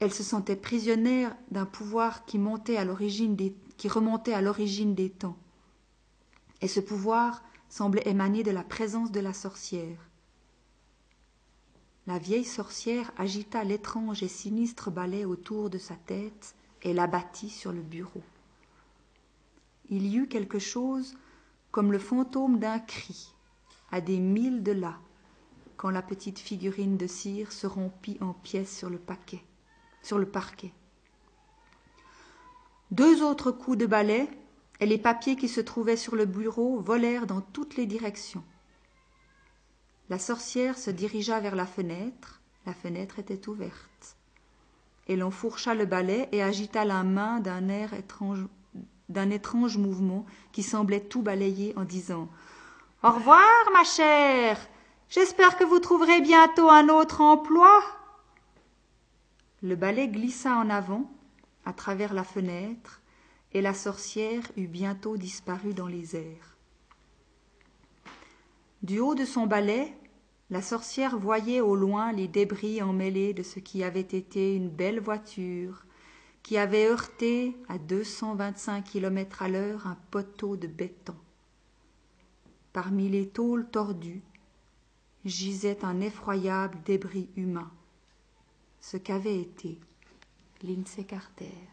Elle 0.00 0.12
se 0.12 0.22
sentait 0.22 0.56
prisonnière 0.56 1.36
d'un 1.50 1.66
pouvoir 1.66 2.24
qui 2.24 2.38
montait 2.38 2.76
à 2.76 2.84
l'origine 2.84 3.36
des, 3.36 3.54
qui 3.76 3.88
remontait 3.88 4.34
à 4.34 4.42
l'origine 4.42 4.94
des 4.94 5.10
temps. 5.10 5.36
Et 6.60 6.68
ce 6.68 6.80
pouvoir 6.80 7.42
semblait 7.68 8.06
émaner 8.06 8.42
de 8.42 8.50
la 8.50 8.62
présence 8.62 9.10
de 9.10 9.20
la 9.20 9.32
sorcière. 9.32 9.98
La 12.06 12.18
vieille 12.18 12.44
sorcière 12.44 13.12
agita 13.16 13.62
l'étrange 13.64 14.22
et 14.22 14.28
sinistre 14.28 14.90
balai 14.90 15.24
autour 15.24 15.70
de 15.70 15.78
sa 15.78 15.94
tête 15.94 16.54
et 16.82 16.92
l'abattit 16.92 17.48
sur 17.48 17.72
le 17.72 17.80
bureau. 17.80 18.22
Il 19.88 20.06
y 20.06 20.16
eut 20.16 20.28
quelque 20.28 20.58
chose 20.58 21.14
comme 21.70 21.92
le 21.92 21.98
fantôme 21.98 22.58
d'un 22.58 22.78
cri, 22.78 23.32
à 23.90 24.00
des 24.00 24.18
milles 24.18 24.62
de 24.62 24.72
là, 24.72 24.98
quand 25.76 25.90
la 25.90 26.02
petite 26.02 26.38
figurine 26.38 26.96
de 26.96 27.06
cire 27.06 27.52
se 27.52 27.66
rompit 27.66 28.18
en 28.20 28.34
pièces 28.34 28.76
sur 28.76 28.90
le 28.90 28.98
paquet, 28.98 29.42
sur 30.02 30.18
le 30.18 30.26
parquet. 30.26 30.72
Deux 32.92 33.22
autres 33.22 33.52
coups 33.52 33.78
de 33.78 33.86
balai, 33.86 34.28
et 34.78 34.84
les 34.84 34.98
papiers 34.98 35.34
qui 35.34 35.48
se 35.48 35.62
trouvaient 35.62 35.96
sur 35.96 36.14
le 36.14 36.26
bureau 36.26 36.78
volèrent 36.78 37.26
dans 37.26 37.40
toutes 37.40 37.76
les 37.76 37.86
directions. 37.86 38.44
La 40.10 40.18
sorcière 40.18 40.76
se 40.76 40.90
dirigea 40.90 41.40
vers 41.40 41.56
la 41.56 41.64
fenêtre, 41.64 42.42
La 42.66 42.74
fenêtre 42.74 43.18
était 43.18 43.48
ouverte. 43.48 44.16
Elle 45.08 45.22
enfourcha 45.22 45.74
le 45.74 45.86
balai 45.86 46.28
et 46.32 46.42
agita 46.42 46.84
la 46.84 47.02
main 47.02 47.40
d'un 47.40 47.70
air 47.70 47.94
étrange, 47.94 48.44
d'un 49.08 49.30
étrange 49.30 49.78
mouvement 49.78 50.26
qui 50.52 50.62
semblait 50.62 51.00
tout 51.00 51.22
balayer 51.22 51.72
en 51.78 51.84
disant 51.84 52.28
Au 53.02 53.10
revoir, 53.10 53.70
ma 53.72 53.84
chère. 53.84 54.58
J'espère 55.08 55.56
que 55.56 55.64
vous 55.64 55.78
trouverez 55.78 56.20
bientôt 56.20 56.68
un 56.68 56.90
autre 56.90 57.22
emploi. 57.22 57.82
Le 59.62 59.76
balai 59.76 60.08
glissa 60.08 60.56
en 60.56 60.68
avant, 60.68 61.10
à 61.64 61.72
travers 61.72 62.14
la 62.14 62.24
fenêtre, 62.24 63.00
et 63.52 63.60
la 63.60 63.74
sorcière 63.74 64.42
eut 64.56 64.66
bientôt 64.66 65.16
disparu 65.16 65.74
dans 65.74 65.86
les 65.86 66.16
airs. 66.16 66.56
Du 68.82 68.98
haut 68.98 69.14
de 69.14 69.24
son 69.24 69.46
balai, 69.46 69.94
la 70.50 70.62
sorcière 70.62 71.18
voyait 71.18 71.60
au 71.60 71.76
loin 71.76 72.12
les 72.12 72.28
débris 72.28 72.82
emmêlés 72.82 73.34
de 73.34 73.42
ce 73.42 73.58
qui 73.60 73.84
avait 73.84 74.00
été 74.00 74.54
une 74.54 74.70
belle 74.70 75.00
voiture, 75.00 75.84
qui 76.42 76.56
avait 76.56 76.86
heurté 76.86 77.56
à 77.68 77.78
deux 77.78 78.04
cent 78.04 78.34
vingt-cinq 78.34 78.84
kilomètres 78.84 79.42
à 79.42 79.48
l'heure 79.48 79.86
un 79.86 79.96
poteau 80.10 80.56
de 80.56 80.66
béton. 80.66 81.14
Parmi 82.72 83.08
les 83.08 83.28
tôles 83.28 83.68
tordues 83.70 84.22
gisait 85.24 85.84
un 85.84 86.00
effroyable 86.00 86.78
débris 86.84 87.28
humain, 87.36 87.70
ce 88.80 88.96
qu'avait 88.96 89.38
été 89.38 89.78
Lindsay 90.62 91.04
Carter. 91.04 91.72